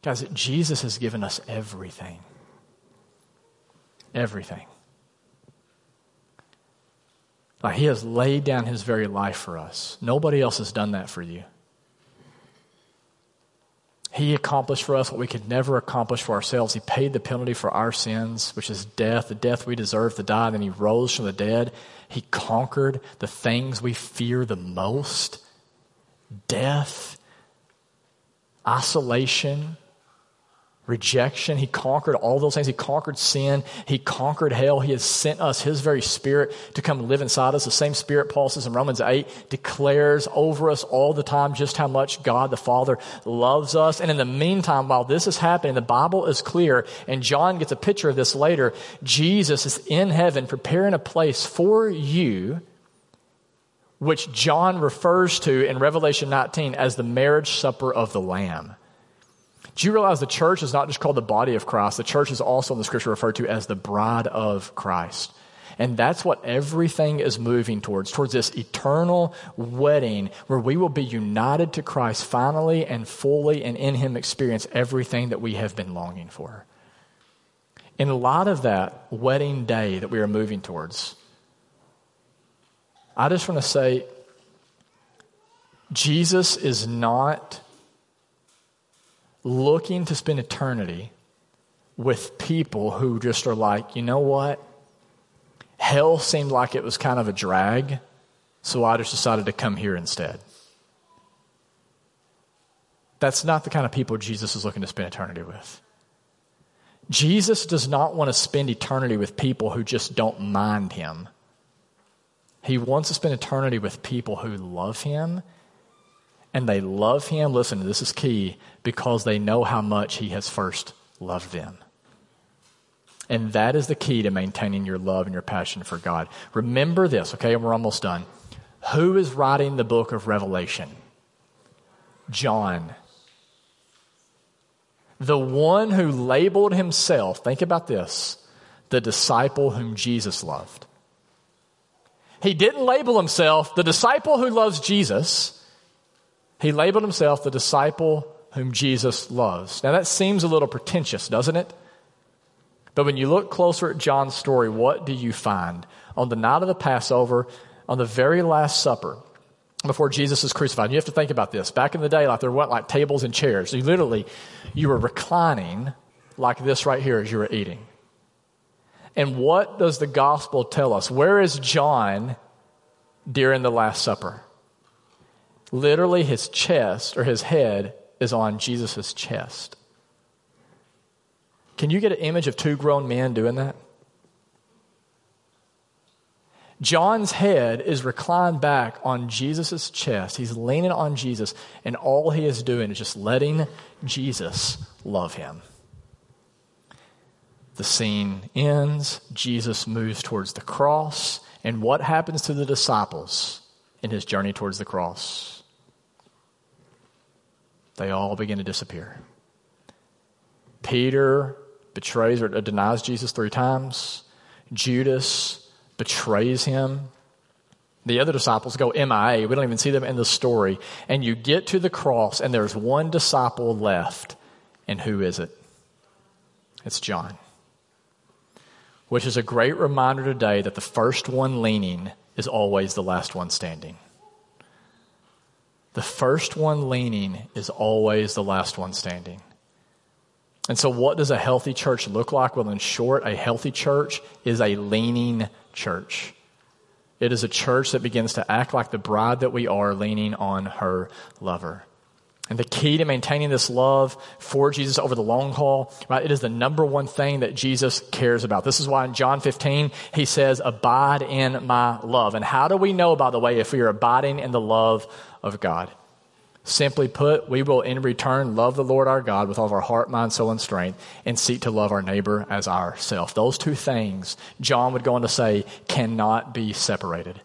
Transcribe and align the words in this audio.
Guys, 0.06 0.24
Jesus 0.32 0.82
has 0.82 0.98
given 0.98 1.24
us 1.24 1.40
everything. 1.48 2.20
Everything. 4.14 4.64
Like 7.60 7.74
he 7.74 7.86
has 7.86 8.04
laid 8.04 8.44
down 8.44 8.66
his 8.66 8.84
very 8.84 9.08
life 9.08 9.36
for 9.36 9.58
us. 9.58 9.98
Nobody 10.00 10.40
else 10.40 10.58
has 10.58 10.70
done 10.70 10.92
that 10.92 11.10
for 11.10 11.22
you. 11.22 11.42
He 14.12 14.32
accomplished 14.32 14.84
for 14.84 14.94
us 14.94 15.10
what 15.10 15.18
we 15.18 15.26
could 15.26 15.48
never 15.48 15.76
accomplish 15.76 16.22
for 16.22 16.36
ourselves. 16.36 16.74
He 16.74 16.80
paid 16.86 17.12
the 17.12 17.18
penalty 17.18 17.52
for 17.54 17.72
our 17.72 17.90
sins, 17.90 18.54
which 18.54 18.70
is 18.70 18.84
death, 18.84 19.26
the 19.26 19.34
death 19.34 19.66
we 19.66 19.74
deserve 19.74 20.14
to 20.14 20.22
die. 20.22 20.50
Then 20.50 20.62
he 20.62 20.70
rose 20.70 21.16
from 21.16 21.24
the 21.24 21.32
dead. 21.32 21.72
He 22.08 22.20
conquered 22.30 23.00
the 23.18 23.26
things 23.26 23.82
we 23.82 23.92
fear 23.92 24.44
the 24.44 24.54
most 24.54 25.42
death, 26.46 27.18
isolation, 28.68 29.78
rejection. 30.86 31.58
He 31.58 31.66
conquered 31.66 32.14
all 32.14 32.38
those 32.38 32.54
things. 32.54 32.66
He 32.66 32.72
conquered 32.72 33.18
sin. 33.18 33.64
He 33.86 33.98
conquered 33.98 34.52
hell. 34.52 34.80
He 34.80 34.92
has 34.92 35.04
sent 35.04 35.40
us 35.40 35.62
His 35.62 35.80
very 35.80 36.02
Spirit 36.02 36.54
to 36.74 36.82
come 36.82 37.08
live 37.08 37.22
inside 37.22 37.54
us. 37.54 37.64
The 37.64 37.70
same 37.70 37.94
Spirit, 37.94 38.28
Paul 38.28 38.48
says 38.48 38.66
in 38.66 38.72
Romans 38.72 39.00
8, 39.00 39.26
declares 39.50 40.28
over 40.32 40.70
us 40.70 40.84
all 40.84 41.12
the 41.12 41.22
time 41.22 41.54
just 41.54 41.76
how 41.76 41.88
much 41.88 42.22
God 42.22 42.50
the 42.50 42.56
Father 42.56 42.98
loves 43.24 43.74
us. 43.74 44.00
And 44.00 44.10
in 44.10 44.16
the 44.16 44.24
meantime, 44.24 44.88
while 44.88 45.04
this 45.04 45.26
is 45.26 45.38
happening, 45.38 45.74
the 45.74 45.82
Bible 45.82 46.26
is 46.26 46.42
clear, 46.42 46.86
and 47.08 47.22
John 47.22 47.58
gets 47.58 47.72
a 47.72 47.76
picture 47.76 48.08
of 48.08 48.16
this 48.16 48.34
later. 48.34 48.72
Jesus 49.02 49.66
is 49.66 49.84
in 49.86 50.10
heaven 50.10 50.46
preparing 50.46 50.94
a 50.94 50.98
place 50.98 51.44
for 51.44 51.88
you 51.88 52.60
which 53.98 54.30
John 54.30 54.78
refers 54.78 55.40
to 55.40 55.66
in 55.66 55.78
Revelation 55.78 56.28
19 56.28 56.74
as 56.74 56.96
the 56.96 57.02
marriage 57.02 57.50
supper 57.50 57.92
of 57.92 58.12
the 58.12 58.20
Lamb. 58.20 58.76
Do 59.76 59.86
you 59.86 59.92
realize 59.92 60.20
the 60.20 60.26
church 60.26 60.62
is 60.62 60.72
not 60.72 60.88
just 60.88 61.00
called 61.00 61.16
the 61.16 61.22
body 61.22 61.54
of 61.54 61.66
Christ? 61.66 61.98
The 61.98 62.02
church 62.02 62.30
is 62.30 62.40
also 62.40 62.74
in 62.74 62.78
the 62.78 62.84
scripture 62.84 63.10
referred 63.10 63.36
to 63.36 63.46
as 63.46 63.66
the 63.66 63.76
bride 63.76 64.26
of 64.26 64.74
Christ. 64.74 65.32
And 65.78 65.98
that's 65.98 66.24
what 66.24 66.42
everything 66.46 67.20
is 67.20 67.38
moving 67.38 67.82
towards, 67.82 68.10
towards 68.10 68.32
this 68.32 68.56
eternal 68.56 69.34
wedding 69.58 70.30
where 70.46 70.58
we 70.58 70.78
will 70.78 70.88
be 70.88 71.04
united 71.04 71.74
to 71.74 71.82
Christ 71.82 72.24
finally 72.24 72.86
and 72.86 73.06
fully 73.06 73.62
and 73.62 73.76
in 73.76 73.94
Him 73.94 74.16
experience 74.16 74.66
everything 74.72 75.28
that 75.28 75.42
we 75.42 75.54
have 75.54 75.76
been 75.76 75.92
longing 75.92 76.28
for. 76.28 76.64
In 77.98 78.08
light 78.08 78.48
of 78.48 78.62
that 78.62 79.06
wedding 79.10 79.66
day 79.66 79.98
that 79.98 80.08
we 80.08 80.20
are 80.20 80.26
moving 80.26 80.62
towards, 80.62 81.14
I 83.14 83.28
just 83.28 83.46
want 83.46 83.60
to 83.60 83.68
say 83.68 84.06
Jesus 85.92 86.56
is 86.56 86.86
not 86.86 87.60
looking 89.46 90.04
to 90.04 90.14
spend 90.16 90.40
eternity 90.40 91.12
with 91.96 92.36
people 92.36 92.90
who 92.90 93.20
just 93.20 93.46
are 93.46 93.54
like, 93.54 93.94
you 93.94 94.02
know 94.02 94.18
what? 94.18 94.60
Hell 95.78 96.18
seemed 96.18 96.50
like 96.50 96.74
it 96.74 96.82
was 96.82 96.98
kind 96.98 97.20
of 97.20 97.28
a 97.28 97.32
drag, 97.32 98.00
so 98.62 98.84
I 98.84 98.96
just 98.96 99.12
decided 99.12 99.46
to 99.46 99.52
come 99.52 99.76
here 99.76 99.94
instead. 99.94 100.40
That's 103.20 103.44
not 103.44 103.62
the 103.62 103.70
kind 103.70 103.86
of 103.86 103.92
people 103.92 104.18
Jesus 104.18 104.56
is 104.56 104.64
looking 104.64 104.82
to 104.82 104.88
spend 104.88 105.06
eternity 105.06 105.42
with. 105.42 105.80
Jesus 107.08 107.66
does 107.66 107.86
not 107.86 108.16
want 108.16 108.28
to 108.28 108.34
spend 108.34 108.68
eternity 108.68 109.16
with 109.16 109.36
people 109.36 109.70
who 109.70 109.84
just 109.84 110.16
don't 110.16 110.40
mind 110.40 110.92
him. 110.92 111.28
He 112.62 112.78
wants 112.78 113.08
to 113.08 113.14
spend 113.14 113.32
eternity 113.32 113.78
with 113.78 114.02
people 114.02 114.34
who 114.34 114.56
love 114.56 115.02
him 115.02 115.42
and 116.56 116.66
they 116.66 116.80
love 116.80 117.28
him, 117.28 117.52
listen, 117.52 117.84
this 117.84 118.00
is 118.00 118.12
key, 118.12 118.56
because 118.82 119.24
they 119.24 119.38
know 119.38 119.62
how 119.62 119.82
much 119.82 120.16
he 120.16 120.30
has 120.30 120.48
first 120.48 120.94
loved 121.20 121.52
them. 121.52 121.76
And 123.28 123.52
that 123.52 123.76
is 123.76 123.88
the 123.88 123.94
key 123.94 124.22
to 124.22 124.30
maintaining 124.30 124.86
your 124.86 124.96
love 124.96 125.26
and 125.26 125.34
your 125.34 125.42
passion 125.42 125.82
for 125.82 125.98
God. 125.98 126.28
Remember 126.54 127.08
this, 127.08 127.34
okay, 127.34 127.52
and 127.52 127.62
we're 127.62 127.74
almost 127.74 128.02
done. 128.02 128.24
Who 128.94 129.18
is 129.18 129.34
writing 129.34 129.76
the 129.76 129.84
book 129.84 130.12
of 130.12 130.28
Revelation? 130.28 130.88
John. 132.30 132.94
The 135.20 135.38
one 135.38 135.90
who 135.90 136.10
labeled 136.10 136.72
himself, 136.72 137.44
think 137.44 137.60
about 137.60 137.86
this, 137.86 138.38
the 138.88 139.02
disciple 139.02 139.72
whom 139.72 139.94
Jesus 139.94 140.42
loved. 140.42 140.86
He 142.40 142.54
didn't 142.54 142.86
label 142.86 143.18
himself 143.18 143.74
the 143.74 143.84
disciple 143.84 144.38
who 144.38 144.48
loves 144.48 144.80
Jesus. 144.80 145.52
He 146.60 146.72
labeled 146.72 147.04
himself 147.04 147.42
the 147.42 147.50
disciple 147.50 148.32
whom 148.52 148.72
Jesus 148.72 149.30
loves. 149.30 149.82
Now 149.82 149.92
that 149.92 150.06
seems 150.06 150.44
a 150.44 150.48
little 150.48 150.68
pretentious, 150.68 151.28
doesn't 151.28 151.56
it? 151.56 151.72
But 152.94 153.04
when 153.04 153.18
you 153.18 153.28
look 153.28 153.50
closer 153.50 153.90
at 153.90 153.98
John's 153.98 154.34
story, 154.34 154.70
what 154.70 155.04
do 155.04 155.12
you 155.12 155.32
find? 155.32 155.86
On 156.16 156.30
the 156.30 156.36
night 156.36 156.62
of 156.62 156.68
the 156.68 156.74
Passover, 156.74 157.46
on 157.88 157.98
the 157.98 158.06
very 158.06 158.40
last 158.40 158.82
supper, 158.82 159.18
before 159.84 160.08
Jesus 160.08 160.42
is 160.44 160.54
crucified, 160.54 160.90
you 160.90 160.96
have 160.96 161.04
to 161.04 161.10
think 161.10 161.30
about 161.30 161.52
this. 161.52 161.70
Back 161.70 161.94
in 161.94 162.00
the 162.00 162.08
day, 162.08 162.26
like 162.26 162.40
there 162.40 162.50
weren't 162.50 162.70
like 162.70 162.88
tables 162.88 163.22
and 163.22 163.34
chairs. 163.34 163.74
You 163.74 163.82
literally, 163.82 164.24
you 164.72 164.88
were 164.88 164.96
reclining 164.96 165.92
like 166.38 166.64
this 166.64 166.86
right 166.86 167.02
here 167.02 167.18
as 167.18 167.30
you 167.30 167.38
were 167.38 167.52
eating. 167.52 167.80
And 169.14 169.36
what 169.36 169.78
does 169.78 169.98
the 169.98 170.06
gospel 170.06 170.64
tell 170.64 170.94
us? 170.94 171.10
Where 171.10 171.40
is 171.40 171.58
John 171.58 172.36
during 173.30 173.62
the 173.62 173.70
Last 173.70 174.02
Supper? 174.02 174.42
Literally, 175.72 176.22
his 176.22 176.48
chest 176.48 177.16
or 177.16 177.24
his 177.24 177.42
head 177.42 177.94
is 178.20 178.32
on 178.32 178.58
Jesus' 178.58 179.12
chest. 179.12 179.76
Can 181.76 181.90
you 181.90 182.00
get 182.00 182.12
an 182.12 182.18
image 182.18 182.46
of 182.46 182.56
two 182.56 182.76
grown 182.76 183.08
men 183.08 183.34
doing 183.34 183.56
that? 183.56 183.76
John's 186.80 187.32
head 187.32 187.80
is 187.80 188.04
reclined 188.04 188.60
back 188.60 188.98
on 189.02 189.28
Jesus' 189.28 189.90
chest. 189.90 190.36
He's 190.36 190.56
leaning 190.56 190.92
on 190.92 191.16
Jesus, 191.16 191.54
and 191.84 191.96
all 191.96 192.30
he 192.30 192.44
is 192.44 192.62
doing 192.62 192.90
is 192.90 192.98
just 192.98 193.16
letting 193.16 193.66
Jesus 194.04 194.76
love 195.04 195.34
him. 195.34 195.62
The 197.76 197.84
scene 197.84 198.50
ends. 198.54 199.20
Jesus 199.32 199.86
moves 199.86 200.22
towards 200.22 200.54
the 200.54 200.60
cross. 200.60 201.40
And 201.64 201.82
what 201.82 202.00
happens 202.00 202.42
to 202.42 202.54
the 202.54 202.66
disciples 202.66 203.60
in 204.02 204.10
his 204.10 204.24
journey 204.24 204.52
towards 204.52 204.78
the 204.78 204.84
cross? 204.84 205.55
They 207.96 208.10
all 208.10 208.36
begin 208.36 208.58
to 208.58 208.64
disappear. 208.64 209.18
Peter 210.82 211.56
betrays 211.94 212.42
or 212.42 212.48
denies 212.48 213.02
Jesus 213.02 213.32
three 213.32 213.50
times. 213.50 214.22
Judas 214.72 215.66
betrays 215.96 216.64
him. 216.64 217.08
The 218.04 218.20
other 218.20 218.32
disciples 218.32 218.76
go 218.76 218.92
MIA. 218.94 219.48
We 219.48 219.54
don't 219.54 219.64
even 219.64 219.78
see 219.78 219.90
them 219.90 220.04
in 220.04 220.16
the 220.16 220.24
story. 220.24 220.78
And 221.08 221.24
you 221.24 221.34
get 221.34 221.68
to 221.68 221.78
the 221.80 221.90
cross, 221.90 222.40
and 222.40 222.54
there's 222.54 222.76
one 222.76 223.10
disciple 223.10 223.76
left. 223.76 224.36
And 224.86 225.00
who 225.00 225.22
is 225.22 225.40
it? 225.40 225.50
It's 226.84 227.00
John. 227.00 227.36
Which 229.08 229.26
is 229.26 229.36
a 229.36 229.42
great 229.42 229.76
reminder 229.76 230.22
today 230.22 230.62
that 230.62 230.76
the 230.76 230.80
first 230.80 231.28
one 231.28 231.62
leaning 231.62 232.12
is 232.36 232.46
always 232.46 232.94
the 232.94 233.02
last 233.02 233.34
one 233.34 233.50
standing. 233.50 233.96
The 235.96 236.02
first 236.02 236.58
one 236.58 236.90
leaning 236.90 237.38
is 237.54 237.70
always 237.70 238.34
the 238.34 238.42
last 238.42 238.76
one 238.76 238.92
standing. 238.92 239.40
And 240.68 240.78
so, 240.78 240.90
what 240.90 241.16
does 241.16 241.30
a 241.30 241.38
healthy 241.38 241.72
church 241.72 242.06
look 242.06 242.32
like? 242.32 242.54
Well, 242.54 242.68
in 242.68 242.76
short, 242.76 243.26
a 243.26 243.34
healthy 243.34 243.70
church 243.70 244.20
is 244.44 244.60
a 244.60 244.76
leaning 244.76 245.48
church. 245.72 246.34
It 247.18 247.32
is 247.32 247.44
a 247.44 247.48
church 247.48 247.92
that 247.92 248.02
begins 248.02 248.34
to 248.34 248.52
act 248.52 248.74
like 248.74 248.90
the 248.90 248.98
bride 248.98 249.40
that 249.40 249.54
we 249.54 249.68
are, 249.68 249.94
leaning 249.94 250.34
on 250.34 250.66
her 250.66 251.08
lover. 251.40 251.86
And 252.50 252.58
the 252.58 252.64
key 252.64 252.98
to 252.98 253.04
maintaining 253.04 253.48
this 253.48 253.70
love 253.70 254.22
for 254.38 254.70
Jesus 254.70 254.98
over 254.98 255.14
the 255.14 255.22
long 255.22 255.52
haul, 255.52 255.92
right, 256.08 256.24
it 256.24 256.30
is 256.30 256.40
the 256.40 256.48
number 256.48 256.84
one 256.84 257.08
thing 257.08 257.40
that 257.40 257.56
Jesus 257.56 258.00
cares 258.12 258.44
about. 258.44 258.62
This 258.62 258.78
is 258.78 258.86
why 258.86 259.04
in 259.04 259.14
John 259.14 259.40
15, 259.40 259.90
he 260.14 260.26
says, 260.26 260.60
abide 260.64 261.22
in 261.22 261.66
my 261.66 261.98
love. 262.02 262.34
And 262.36 262.44
how 262.44 262.68
do 262.68 262.76
we 262.76 262.92
know, 262.92 263.16
by 263.16 263.30
the 263.30 263.40
way, 263.40 263.58
if 263.58 263.72
we 263.72 263.80
are 263.80 263.88
abiding 263.88 264.38
in 264.38 264.52
the 264.52 264.60
love 264.60 265.08
of 265.46 265.60
God. 265.60 265.90
Simply 266.64 267.06
put, 267.06 267.48
we 267.48 267.62
will 267.62 267.80
in 267.80 268.02
return 268.02 268.56
love 268.56 268.74
the 268.74 268.82
Lord 268.82 269.06
our 269.06 269.22
God 269.22 269.48
with 269.48 269.56
all 269.56 269.66
of 269.66 269.72
our 269.72 269.80
heart, 269.80 270.10
mind, 270.10 270.32
soul, 270.32 270.50
and 270.50 270.60
strength 270.60 271.00
and 271.24 271.38
seek 271.38 271.60
to 271.60 271.70
love 271.70 271.92
our 271.92 272.02
neighbor 272.02 272.44
as 272.50 272.66
ourself. 272.66 273.34
Those 273.34 273.56
two 273.56 273.76
things, 273.76 274.36
John 274.60 274.92
would 274.92 275.04
go 275.04 275.14
on 275.14 275.22
to 275.22 275.28
say, 275.28 275.64
cannot 275.86 276.52
be 276.52 276.72
separated. 276.72 277.40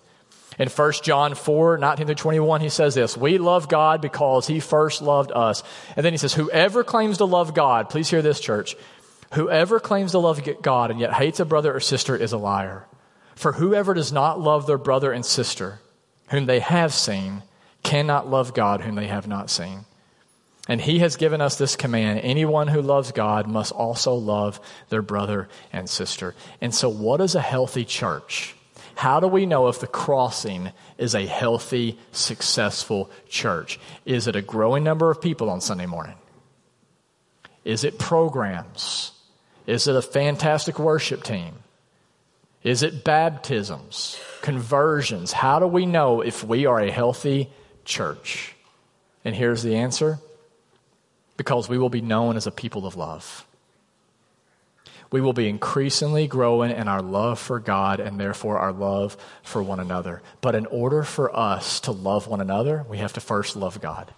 In 0.58 0.70
1 0.70 0.91
John 1.04 1.36
4, 1.36 1.78
19 1.78 2.06
through 2.08 2.16
21, 2.16 2.62
he 2.62 2.70
says 2.70 2.95
this 2.95 3.16
We 3.16 3.38
love 3.38 3.70
God 3.70 4.02
because 4.02 4.47
he 4.47 4.60
first 4.60 5.04
loved 5.04 5.32
us. 5.32 5.64
And 5.95 6.04
then 6.04 6.14
he 6.14 6.18
says, 6.18 6.34
Whoever 6.34 6.84
claims 6.84 7.20
to 7.20 7.26
love 7.26 7.54
God, 7.54 7.89
please 7.89 8.10
hear 8.10 8.22
this, 8.22 8.39
church. 8.39 8.76
Whoever 9.34 9.80
claims 9.80 10.12
to 10.12 10.20
love 10.20 10.41
God 10.62 10.91
and 10.91 10.99
yet 10.99 11.14
hates 11.14 11.39
a 11.39 11.45
brother 11.45 11.74
or 11.74 11.80
sister 11.80 12.16
is 12.16 12.34
a 12.34 12.38
liar. 12.38 12.86
For 13.36 13.54
whoever 13.54 13.93
does 13.93 14.12
not 14.12 14.39
love 14.39 14.68
their 14.68 14.78
brother 14.78 15.12
and 15.12 15.26
sister, 15.26 15.80
whom 16.30 16.47
they 16.47 16.60
have 16.60 16.93
seen, 16.93 17.43
cannot 17.84 18.29
love 18.29 18.53
God 18.53 18.82
whom 18.82 18.95
they 18.95 19.07
have 19.07 19.27
not 19.27 19.49
seen. 19.49 19.86
And 20.67 20.79
he 20.79 20.99
has 20.99 21.15
given 21.15 21.41
us 21.41 21.57
this 21.57 21.75
command 21.75 22.19
anyone 22.19 22.67
who 22.67 22.82
loves 22.82 23.11
God 23.11 23.47
must 23.47 23.71
also 23.71 24.13
love 24.13 24.59
their 24.89 25.01
brother 25.01 25.49
and 25.73 25.89
sister. 25.89 26.36
And 26.61 26.73
so, 26.73 26.88
what 26.88 27.19
is 27.19 27.36
a 27.36 27.41
healthy 27.41 27.84
church? 27.84 28.55
How 28.95 29.19
do 29.19 29.27
we 29.27 29.45
know 29.45 29.67
if 29.67 29.79
the 29.79 29.88
crossing 29.88 30.71
is 30.97 31.15
a 31.15 31.25
healthy, 31.25 31.97
successful 32.11 33.09
church? 33.27 33.79
Is 34.05 34.27
it 34.27 34.36
a 34.36 34.41
growing 34.41 34.84
number 34.84 35.09
of 35.09 35.21
people 35.21 35.49
on 35.49 35.61
Sunday 35.61 35.88
morning? 35.88 36.15
Is 37.65 37.84
it 37.84 37.97
programs? 37.97 39.11
Is 39.65 39.88
it 39.88 39.95
a 39.95 40.01
fantastic 40.01 40.77
worship 40.77 41.23
team? 41.23 41.55
Is 42.63 42.84
it 42.84 43.03
baptisms, 43.03 44.19
conversions? 44.41 45.32
How 45.32 45.59
do 45.59 45.65
we 45.65 45.86
know 45.86 46.21
if 46.21 46.43
we 46.43 46.67
are 46.67 46.79
a 46.79 46.91
healthy 46.91 47.49
church? 47.86 48.55
And 49.23 49.36
here's 49.36 49.63
the 49.63 49.75
answer 49.75 50.19
because 51.38 51.67
we 51.67 51.77
will 51.77 51.89
be 51.89 52.01
known 52.01 52.38
as 52.38 52.45
a 52.45 52.51
people 52.51 52.86
of 52.86 52.95
love. 52.95 53.45
We 55.11 55.21
will 55.21 55.34
be 55.34 55.49
increasingly 55.49 56.27
growing 56.27 56.71
in 56.71 56.88
our 56.88 57.01
love 57.01 57.38
for 57.38 57.59
God 57.59 57.99
and 57.99 58.19
therefore 58.19 58.57
our 58.59 58.71
love 58.71 59.17
for 59.43 59.61
one 59.61 59.79
another. 59.79 60.21
But 60.39 60.55
in 60.55 60.65
order 60.67 61.03
for 61.03 61.36
us 61.36 61.82
to 61.82 61.91
love 61.91 62.27
one 62.27 62.39
another, 62.39 62.86
we 62.89 62.99
have 62.99 63.13
to 63.13 63.19
first 63.19 63.55
love 63.55 63.82
God. 63.82 64.13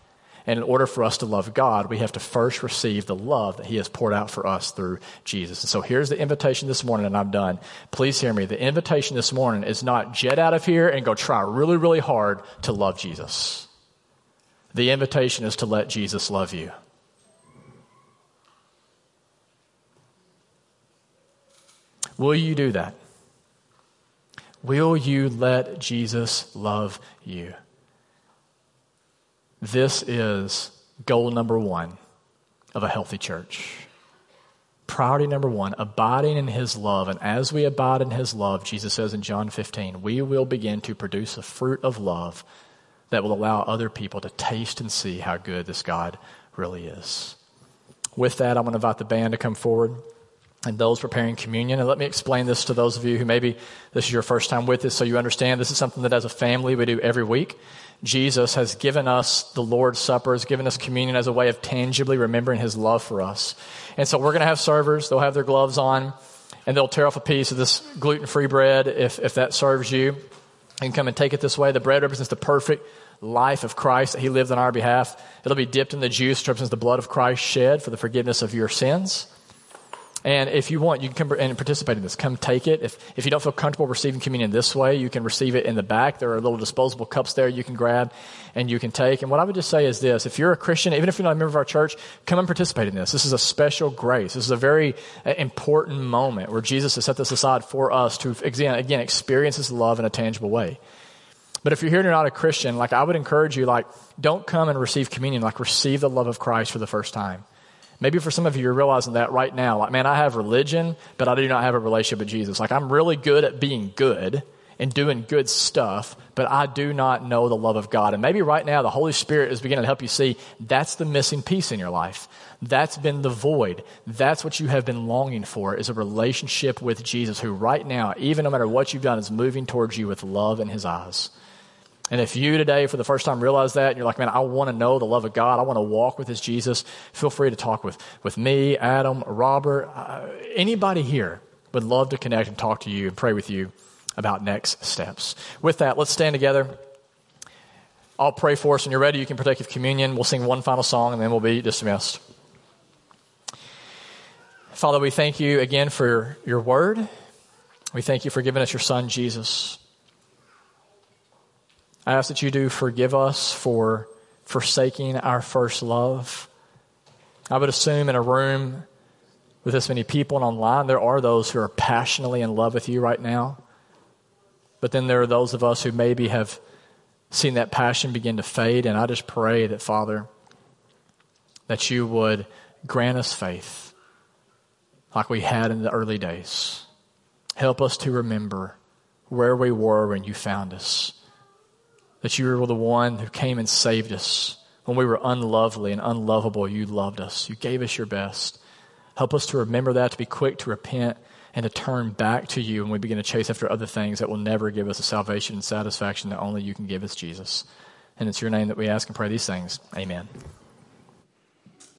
And 0.46 0.58
in 0.58 0.64
order 0.64 0.86
for 0.86 1.04
us 1.04 1.20
to 1.20 1.26
love 1.26 1.54
God, 1.54 1.90
we 1.90 2.00
have 2.00 2.12
to 2.14 2.20
first 2.20 2.64
receive 2.64 3.06
the 3.06 3.16
love 3.16 3.58
that 3.58 3.66
He 3.66 3.78
has 3.78 3.88
poured 3.88 4.14
out 4.14 4.30
for 4.30 4.46
us 4.46 4.72
through 4.72 5.00
Jesus. 5.24 5.64
And 5.64 5.70
so 5.70 5.82
here's 5.82 6.10
the 6.10 6.20
invitation 6.20 6.68
this 6.68 6.84
morning, 6.84 7.06
and 7.06 7.16
I'm 7.16 7.32
done. 7.32 7.60
Please 7.92 8.20
hear 8.20 8.34
me. 8.34 8.46
The 8.46 8.62
invitation 8.62 9.16
this 9.16 9.32
morning 9.32 9.64
is 9.64 9.84
not 9.84 10.14
jet 10.14 10.40
out 10.40 10.54
of 10.54 10.66
here 10.66 10.90
and 10.90 11.06
go 11.06 11.16
try 11.16 11.42
really, 11.42 11.78
really 11.78 12.00
hard 12.00 12.42
to 12.64 12.74
love 12.74 12.98
Jesus. 12.98 13.68
The 14.74 14.92
invitation 14.92 15.46
is 15.46 15.58
to 15.58 15.66
let 15.66 15.88
Jesus 15.88 16.30
love 16.30 16.54
you. 16.54 16.72
Will 22.18 22.36
you 22.36 22.54
do 22.54 22.72
that? 22.74 22.96
Will 24.62 24.96
you 24.96 25.30
let 25.30 25.80
Jesus 25.80 26.56
love 26.56 27.00
you? 27.24 27.54
This 29.64 30.04
is 30.04 30.72
goal 31.06 31.32
number 31.32 31.58
one 31.58 31.98
of 32.76 32.84
a 32.84 32.90
healthy 32.90 33.18
church. 33.18 33.88
Priority 34.88 35.26
number 35.26 35.48
one, 35.48 35.74
abiding 35.78 36.36
in 36.36 36.50
his 36.50 36.76
love. 36.76 37.08
And 37.08 37.18
as 37.22 37.54
we 37.54 37.64
abide 37.64 38.02
in 38.02 38.12
his 38.12 38.34
love, 38.34 38.66
Jesus 38.66 38.94
says 38.94 39.14
in 39.14 39.22
John 39.22 39.50
15, 39.50 40.02
we 40.02 40.22
will 40.22 40.44
begin 40.44 40.82
to 40.82 40.94
produce 40.94 41.38
a 41.38 41.42
fruit 41.42 41.80
of 41.82 41.98
love 41.98 42.44
that 43.10 43.24
will 43.24 43.32
allow 43.32 43.62
other 43.62 43.90
people 43.90 44.20
to 44.20 44.30
taste 44.32 44.82
and 44.82 44.92
see 44.92 45.20
how 45.20 45.38
good 45.38 45.66
this 45.66 45.82
God 45.82 46.18
really 46.58 46.88
is. 46.88 47.38
With 48.18 48.40
that, 48.40 48.58
I'm 48.58 48.64
going 48.64 48.74
to 48.74 48.80
invite 48.80 48.98
the 48.98 49.06
band 49.06 49.32
to 49.32 49.38
come 49.38 49.56
forward 49.56 49.96
and 50.66 50.78
those 50.78 51.00
preparing 51.00 51.36
communion. 51.36 51.80
And 51.80 51.88
let 51.88 51.98
me 51.98 52.06
explain 52.06 52.46
this 52.46 52.66
to 52.66 52.74
those 52.74 52.98
of 52.98 53.06
you 53.06 53.18
who 53.18 53.26
maybe 53.26 53.58
this 53.92 54.06
is 54.06 54.12
your 54.12 54.22
first 54.22 54.50
time 54.50 54.66
with 54.66 54.86
us, 54.86 54.96
so 54.96 55.04
you 55.04 55.18
understand 55.18 55.60
this 55.60 55.72
is 55.72 55.78
something 55.78 56.04
that 56.04 56.14
as 56.14 56.26
a 56.26 56.30
family 56.30 56.76
we 56.76 56.86
do 56.86 57.00
every 57.00 57.24
week. 57.24 57.58
Jesus 58.04 58.56
has 58.56 58.76
given 58.76 59.08
us 59.08 59.52
the 59.54 59.64
Lord's 59.64 60.00
Supper, 60.00 60.34
has 60.34 60.46
given 60.46 60.68
us 60.68 60.78
communion 60.78 61.16
as 61.16 61.28
a 61.28 61.34
way 61.34 61.48
of 61.48 61.62
tangibly 61.62 62.18
remembering 62.18 62.60
his 62.60 62.76
love 62.76 63.02
for 63.02 63.22
us. 63.22 63.56
And 63.96 64.08
so 64.08 64.18
we're 64.18 64.32
going 64.32 64.42
to 64.42 64.48
have 64.48 64.60
servers. 64.60 65.08
They'll 65.08 65.20
have 65.20 65.34
their 65.34 65.44
gloves 65.44 65.78
on 65.78 66.14
and 66.66 66.76
they'll 66.76 66.88
tear 66.88 67.08
off 67.08 67.16
a 67.16 67.22
piece 67.22 67.52
of 67.52 67.58
this 67.58 67.82
gluten 68.00 68.26
free 68.26 68.48
bread 68.48 68.88
if, 68.88 69.20
if 69.20 69.36
that 69.36 69.54
serves 69.54 69.92
you. 69.92 70.16
And 70.82 70.94
come 70.94 71.08
and 71.08 71.16
take 71.16 71.34
it 71.34 71.40
this 71.40 71.58
way. 71.58 71.72
The 71.72 71.80
bread 71.80 72.02
represents 72.02 72.30
the 72.30 72.36
perfect 72.36 72.86
life 73.22 73.64
of 73.64 73.76
Christ 73.76 74.14
that 74.14 74.20
he 74.20 74.28
lived 74.28 74.52
on 74.52 74.58
our 74.58 74.72
behalf. 74.72 75.22
It'll 75.46 75.56
be 75.56 75.66
dipped 75.66 75.94
in 75.94 76.02
the 76.02 76.10
juice, 76.10 76.46
represents 76.46 76.72
the 76.72 76.78
blood 76.78 77.00
of 77.00 77.08
Christ 77.08 77.42
shed 77.42 77.82
for 77.82 77.90
the 77.90 77.96
forgiveness 77.96 78.42
of 78.42 78.54
your 78.54 78.68
sins. 78.68 79.28
And 80.26 80.50
if 80.50 80.72
you 80.72 80.80
want, 80.80 81.02
you 81.02 81.10
can 81.10 81.28
come 81.28 81.38
and 81.38 81.58
participate 81.58 81.98
in 81.98 82.04
this. 82.04 82.16
Come 82.16 82.38
take 82.38 82.66
it. 82.68 82.82
If, 82.82 82.98
if 83.18 83.26
you 83.26 83.32
don't 83.32 83.44
feel 83.44 83.52
comfortable 83.52 83.88
receiving 83.88 84.22
communion 84.22 84.52
this 84.52 84.74
way, 84.74 84.96
you 84.96 85.10
can 85.10 85.24
receive 85.24 85.56
it 85.56 85.66
in 85.66 85.76
the 85.76 85.84
back. 85.84 86.20
There 86.20 86.32
are 86.32 86.40
little 86.40 86.58
disposable 86.58 87.06
cups 87.06 87.34
there 87.34 87.50
you 87.50 87.64
can 87.64 87.76
grab 87.76 88.14
and 88.56 88.72
you 88.72 88.80
can 88.80 88.92
take. 88.92 89.22
And 89.22 89.30
what 89.30 89.42
I 89.42 89.44
would 89.44 89.56
just 89.56 89.70
say 89.70 89.86
is 89.86 90.00
this. 90.00 90.26
If 90.26 90.40
you're 90.40 90.54
a 90.54 90.58
Christian, 90.58 90.94
even 90.94 91.10
if 91.10 91.20
you're 91.20 91.24
not 91.24 91.32
a 91.32 91.36
member 91.36 91.48
of 91.48 91.58
our 91.58 91.66
church, 91.66 91.98
come 92.26 92.40
and 92.40 92.48
participate 92.48 92.88
in 92.88 92.96
this. 92.96 93.12
This 93.12 93.26
is 93.26 93.34
a 93.34 93.38
special 93.38 93.90
grace. 93.90 94.36
This 94.36 94.46
is 94.46 94.52
a 94.52 94.56
very 94.56 94.96
uh, 95.26 95.34
important 95.38 96.00
moment 96.00 96.52
where 96.52 96.62
Jesus 96.62 96.96
has 96.96 97.04
set 97.04 97.18
this 97.18 97.32
aside 97.32 97.66
for 97.66 97.92
us 97.92 98.18
to, 98.20 98.34
again, 98.44 98.76
again 98.76 99.02
experience 99.02 99.58
his 99.58 99.72
love 99.72 100.00
in 100.00 100.06
a 100.06 100.10
tangible 100.10 100.50
way. 100.50 100.80
But 101.64 101.74
if 101.74 101.82
you're 101.82 101.90
here 101.90 102.00
and 102.00 102.06
you're 102.06 102.14
not 102.14 102.28
a 102.28 102.32
Christian, 102.32 102.78
like 102.78 102.94
I 102.94 103.04
would 103.04 103.16
encourage 103.16 103.58
you, 103.58 103.66
like, 103.66 103.88
don't 104.20 104.46
come 104.46 104.70
and 104.70 104.80
receive 104.80 105.10
communion, 105.10 105.42
like 105.42 105.60
receive 105.60 106.00
the 106.00 106.10
love 106.10 106.28
of 106.28 106.40
Christ 106.40 106.72
for 106.72 106.80
the 106.80 106.88
first 106.88 107.14
time. 107.14 107.44
Maybe 108.04 108.20
for 108.20 108.32
some 108.32 108.46
of 108.46 108.58
you, 108.58 108.64
you're 108.64 108.74
realizing 108.74 109.14
that 109.14 109.32
right 109.32 109.56
now. 109.56 109.80
Like, 109.80 109.94
man, 109.94 110.06
I 110.06 110.16
have 110.16 110.36
religion, 110.36 110.98
but 111.18 111.30
I 111.30 111.36
do 111.36 111.48
not 111.48 111.64
have 111.64 111.74
a 111.74 111.80
relationship 111.80 112.20
with 112.20 112.28
Jesus. 112.28 112.60
Like, 112.60 112.74
I'm 112.74 112.92
really 112.92 113.16
good 113.16 113.46
at 113.46 113.62
being 113.62 113.94
good 113.96 114.44
and 114.78 114.94
doing 114.94 115.24
good 115.26 115.48
stuff, 115.48 116.18
but 116.36 116.52
I 116.52 116.66
do 116.66 116.92
not 116.92 117.26
know 117.26 117.48
the 117.48 117.56
love 117.56 117.78
of 117.78 117.90
God. 117.90 118.14
And 118.14 118.22
maybe 118.22 118.42
right 118.42 118.66
now, 118.66 118.82
the 118.82 118.90
Holy 118.90 119.14
Spirit 119.14 119.54
is 119.54 119.62
beginning 119.62 119.84
to 119.84 119.88
help 119.88 120.02
you 120.02 120.10
see 120.10 120.36
that's 120.60 120.96
the 120.96 121.06
missing 121.06 121.42
piece 121.42 121.72
in 121.72 121.80
your 121.80 121.92
life. 121.92 122.28
That's 122.62 122.98
been 122.98 123.22
the 123.22 123.30
void. 123.30 123.86
That's 124.06 124.44
what 124.44 124.60
you 124.60 124.68
have 124.68 124.84
been 124.84 125.08
longing 125.08 125.46
for 125.46 125.74
is 125.74 125.88
a 125.88 125.94
relationship 125.94 126.82
with 126.82 127.06
Jesus, 127.06 127.40
who 127.40 127.54
right 127.54 127.88
now, 127.88 128.16
even 128.18 128.44
no 128.44 128.50
matter 128.50 128.68
what 128.68 128.94
you've 128.94 129.02
done, 129.02 129.18
is 129.18 129.32
moving 129.32 129.66
towards 129.66 129.98
you 129.98 130.08
with 130.10 130.24
love 130.24 130.60
in 130.60 130.68
his 130.68 130.84
eyes. 130.84 131.30
And 132.14 132.22
if 132.22 132.36
you 132.36 132.60
today, 132.60 132.86
for 132.86 132.96
the 132.96 133.04
first 133.04 133.26
time, 133.26 133.42
realize 133.42 133.74
that, 133.74 133.88
and 133.88 133.98
you're 133.98 134.06
like, 134.06 134.20
man, 134.20 134.30
I 134.30 134.42
want 134.42 134.70
to 134.70 134.72
know 134.72 135.00
the 135.00 135.06
love 135.06 135.26
of 135.26 135.34
God, 135.34 135.58
I 135.58 135.64
want 135.64 135.78
to 135.78 135.82
walk 135.82 136.20
with 136.20 136.28
this 136.28 136.40
Jesus, 136.40 136.86
feel 137.12 137.32
free 137.32 137.50
to 137.50 137.56
talk 137.56 137.84
with, 137.84 137.98
with 138.22 138.38
me, 138.38 138.78
Adam, 138.78 139.24
Robert, 139.26 139.86
uh, 139.96 140.28
anybody 140.54 141.02
here 141.02 141.42
would 141.72 141.84
love 141.84 142.10
to 142.10 142.20
connect 142.20 142.48
and 142.48 142.56
talk 142.56 142.82
to 142.82 142.92
you 142.92 143.08
and 143.08 143.18
pray 143.18 143.34
with 143.34 143.50
you 143.50 143.72
about 144.16 144.44
next 144.44 144.86
steps. 144.86 145.36
With 145.64 145.80
that, 145.80 145.98
let's 145.98 146.12
stand 146.12 146.36
together. 146.36 146.78
I'll 148.20 148.32
pray 148.32 148.54
for 148.54 148.76
us. 148.76 148.86
When 148.86 148.92
you're 148.92 149.00
ready, 149.00 149.18
you 149.18 149.26
can 149.26 149.36
partake 149.36 149.60
of 149.60 149.68
communion. 149.68 150.14
We'll 150.14 150.24
sing 150.24 150.46
one 150.46 150.62
final 150.62 150.84
song 150.84 151.14
and 151.14 151.20
then 151.20 151.32
we'll 151.32 151.40
be 151.40 151.64
dismissed. 151.64 152.20
Father, 154.74 155.00
we 155.00 155.10
thank 155.10 155.40
you 155.40 155.62
again 155.62 155.90
for 155.90 156.38
your 156.46 156.60
word. 156.60 157.08
We 157.92 158.04
thank 158.04 158.24
you 158.24 158.30
for 158.30 158.44
giving 158.44 158.62
us 158.62 158.72
your 158.72 158.82
son, 158.82 159.10
Jesus. 159.10 159.80
I 162.06 162.14
ask 162.14 162.28
that 162.28 162.42
you 162.42 162.52
do 162.52 162.70
forgive 162.70 163.16
us 163.16 163.54
for 163.54 164.08
forsaking 164.44 165.18
our 165.18 165.42
first 165.42 165.82
love. 165.82 166.50
I 167.50 167.58
would 167.58 167.70
assume 167.70 168.10
in 168.10 168.16
a 168.16 168.22
room 168.22 168.84
with 169.64 169.74
this 169.74 169.88
many 169.88 170.04
people 170.04 170.38
and 170.38 170.46
online, 170.46 170.88
there 170.88 171.00
are 171.00 171.22
those 171.22 171.50
who 171.50 171.60
are 171.60 171.70
passionately 171.70 172.42
in 172.42 172.56
love 172.56 172.74
with 172.74 172.90
you 172.90 173.00
right 173.00 173.20
now. 173.20 173.58
But 174.82 174.92
then 174.92 175.08
there 175.08 175.22
are 175.22 175.28
those 175.28 175.54
of 175.54 175.64
us 175.64 175.84
who 175.84 175.94
maybe 175.94 176.28
have 176.28 176.60
seen 177.32 177.54
that 177.54 177.72
passion 177.72 178.12
begin 178.12 178.36
to 178.36 178.44
fade. 178.44 178.86
And 178.86 178.98
I 178.98 179.06
just 179.06 179.26
pray 179.26 179.68
that, 179.68 179.82
Father, 179.82 180.28
that 181.68 181.90
you 181.90 182.06
would 182.06 182.46
grant 182.86 183.18
us 183.18 183.32
faith 183.32 183.94
like 185.16 185.30
we 185.30 185.40
had 185.40 185.72
in 185.72 185.84
the 185.84 185.92
early 185.92 186.18
days. 186.18 186.84
Help 187.56 187.82
us 187.82 187.96
to 187.98 188.12
remember 188.12 188.76
where 189.30 189.56
we 189.56 189.72
were 189.72 190.08
when 190.08 190.26
you 190.26 190.34
found 190.34 190.74
us 190.74 191.14
that 192.24 192.40
you 192.40 192.46
were 192.46 192.66
the 192.66 192.74
one 192.74 193.18
who 193.20 193.30
came 193.30 193.60
and 193.60 193.70
saved 193.70 194.12
us. 194.12 194.58
When 194.86 194.98
we 194.98 195.06
were 195.06 195.20
unlovely 195.22 195.92
and 195.92 196.02
unlovable, 196.04 196.68
you 196.68 196.86
loved 196.86 197.22
us. 197.22 197.50
You 197.50 197.56
gave 197.56 197.82
us 197.82 197.98
your 197.98 198.08
best. 198.08 198.60
Help 199.16 199.34
us 199.34 199.46
to 199.48 199.58
remember 199.58 199.94
that, 199.94 200.12
to 200.12 200.18
be 200.18 200.26
quick 200.26 200.58
to 200.60 200.70
repent 200.70 201.18
and 201.54 201.64
to 201.64 201.70
turn 201.70 202.12
back 202.12 202.48
to 202.48 202.62
you 202.62 202.84
when 202.84 202.92
we 202.92 202.98
begin 202.98 203.18
to 203.18 203.24
chase 203.24 203.50
after 203.50 203.72
other 203.72 203.86
things 203.86 204.20
that 204.20 204.30
will 204.30 204.38
never 204.38 204.72
give 204.72 204.90
us 204.90 204.98
the 204.98 205.04
salvation 205.04 205.58
and 205.58 205.64
satisfaction 205.64 206.30
that 206.32 206.40
only 206.40 206.64
you 206.64 206.74
can 206.74 206.88
give 206.88 207.04
us, 207.04 207.14
Jesus. 207.14 207.66
And 208.18 208.28
it's 208.30 208.42
your 208.42 208.50
name 208.50 208.70
that 208.70 208.78
we 208.78 208.88
ask 208.88 209.08
and 209.10 209.16
pray 209.16 209.28
these 209.28 209.46
things. 209.46 209.80
Amen. 209.96 210.28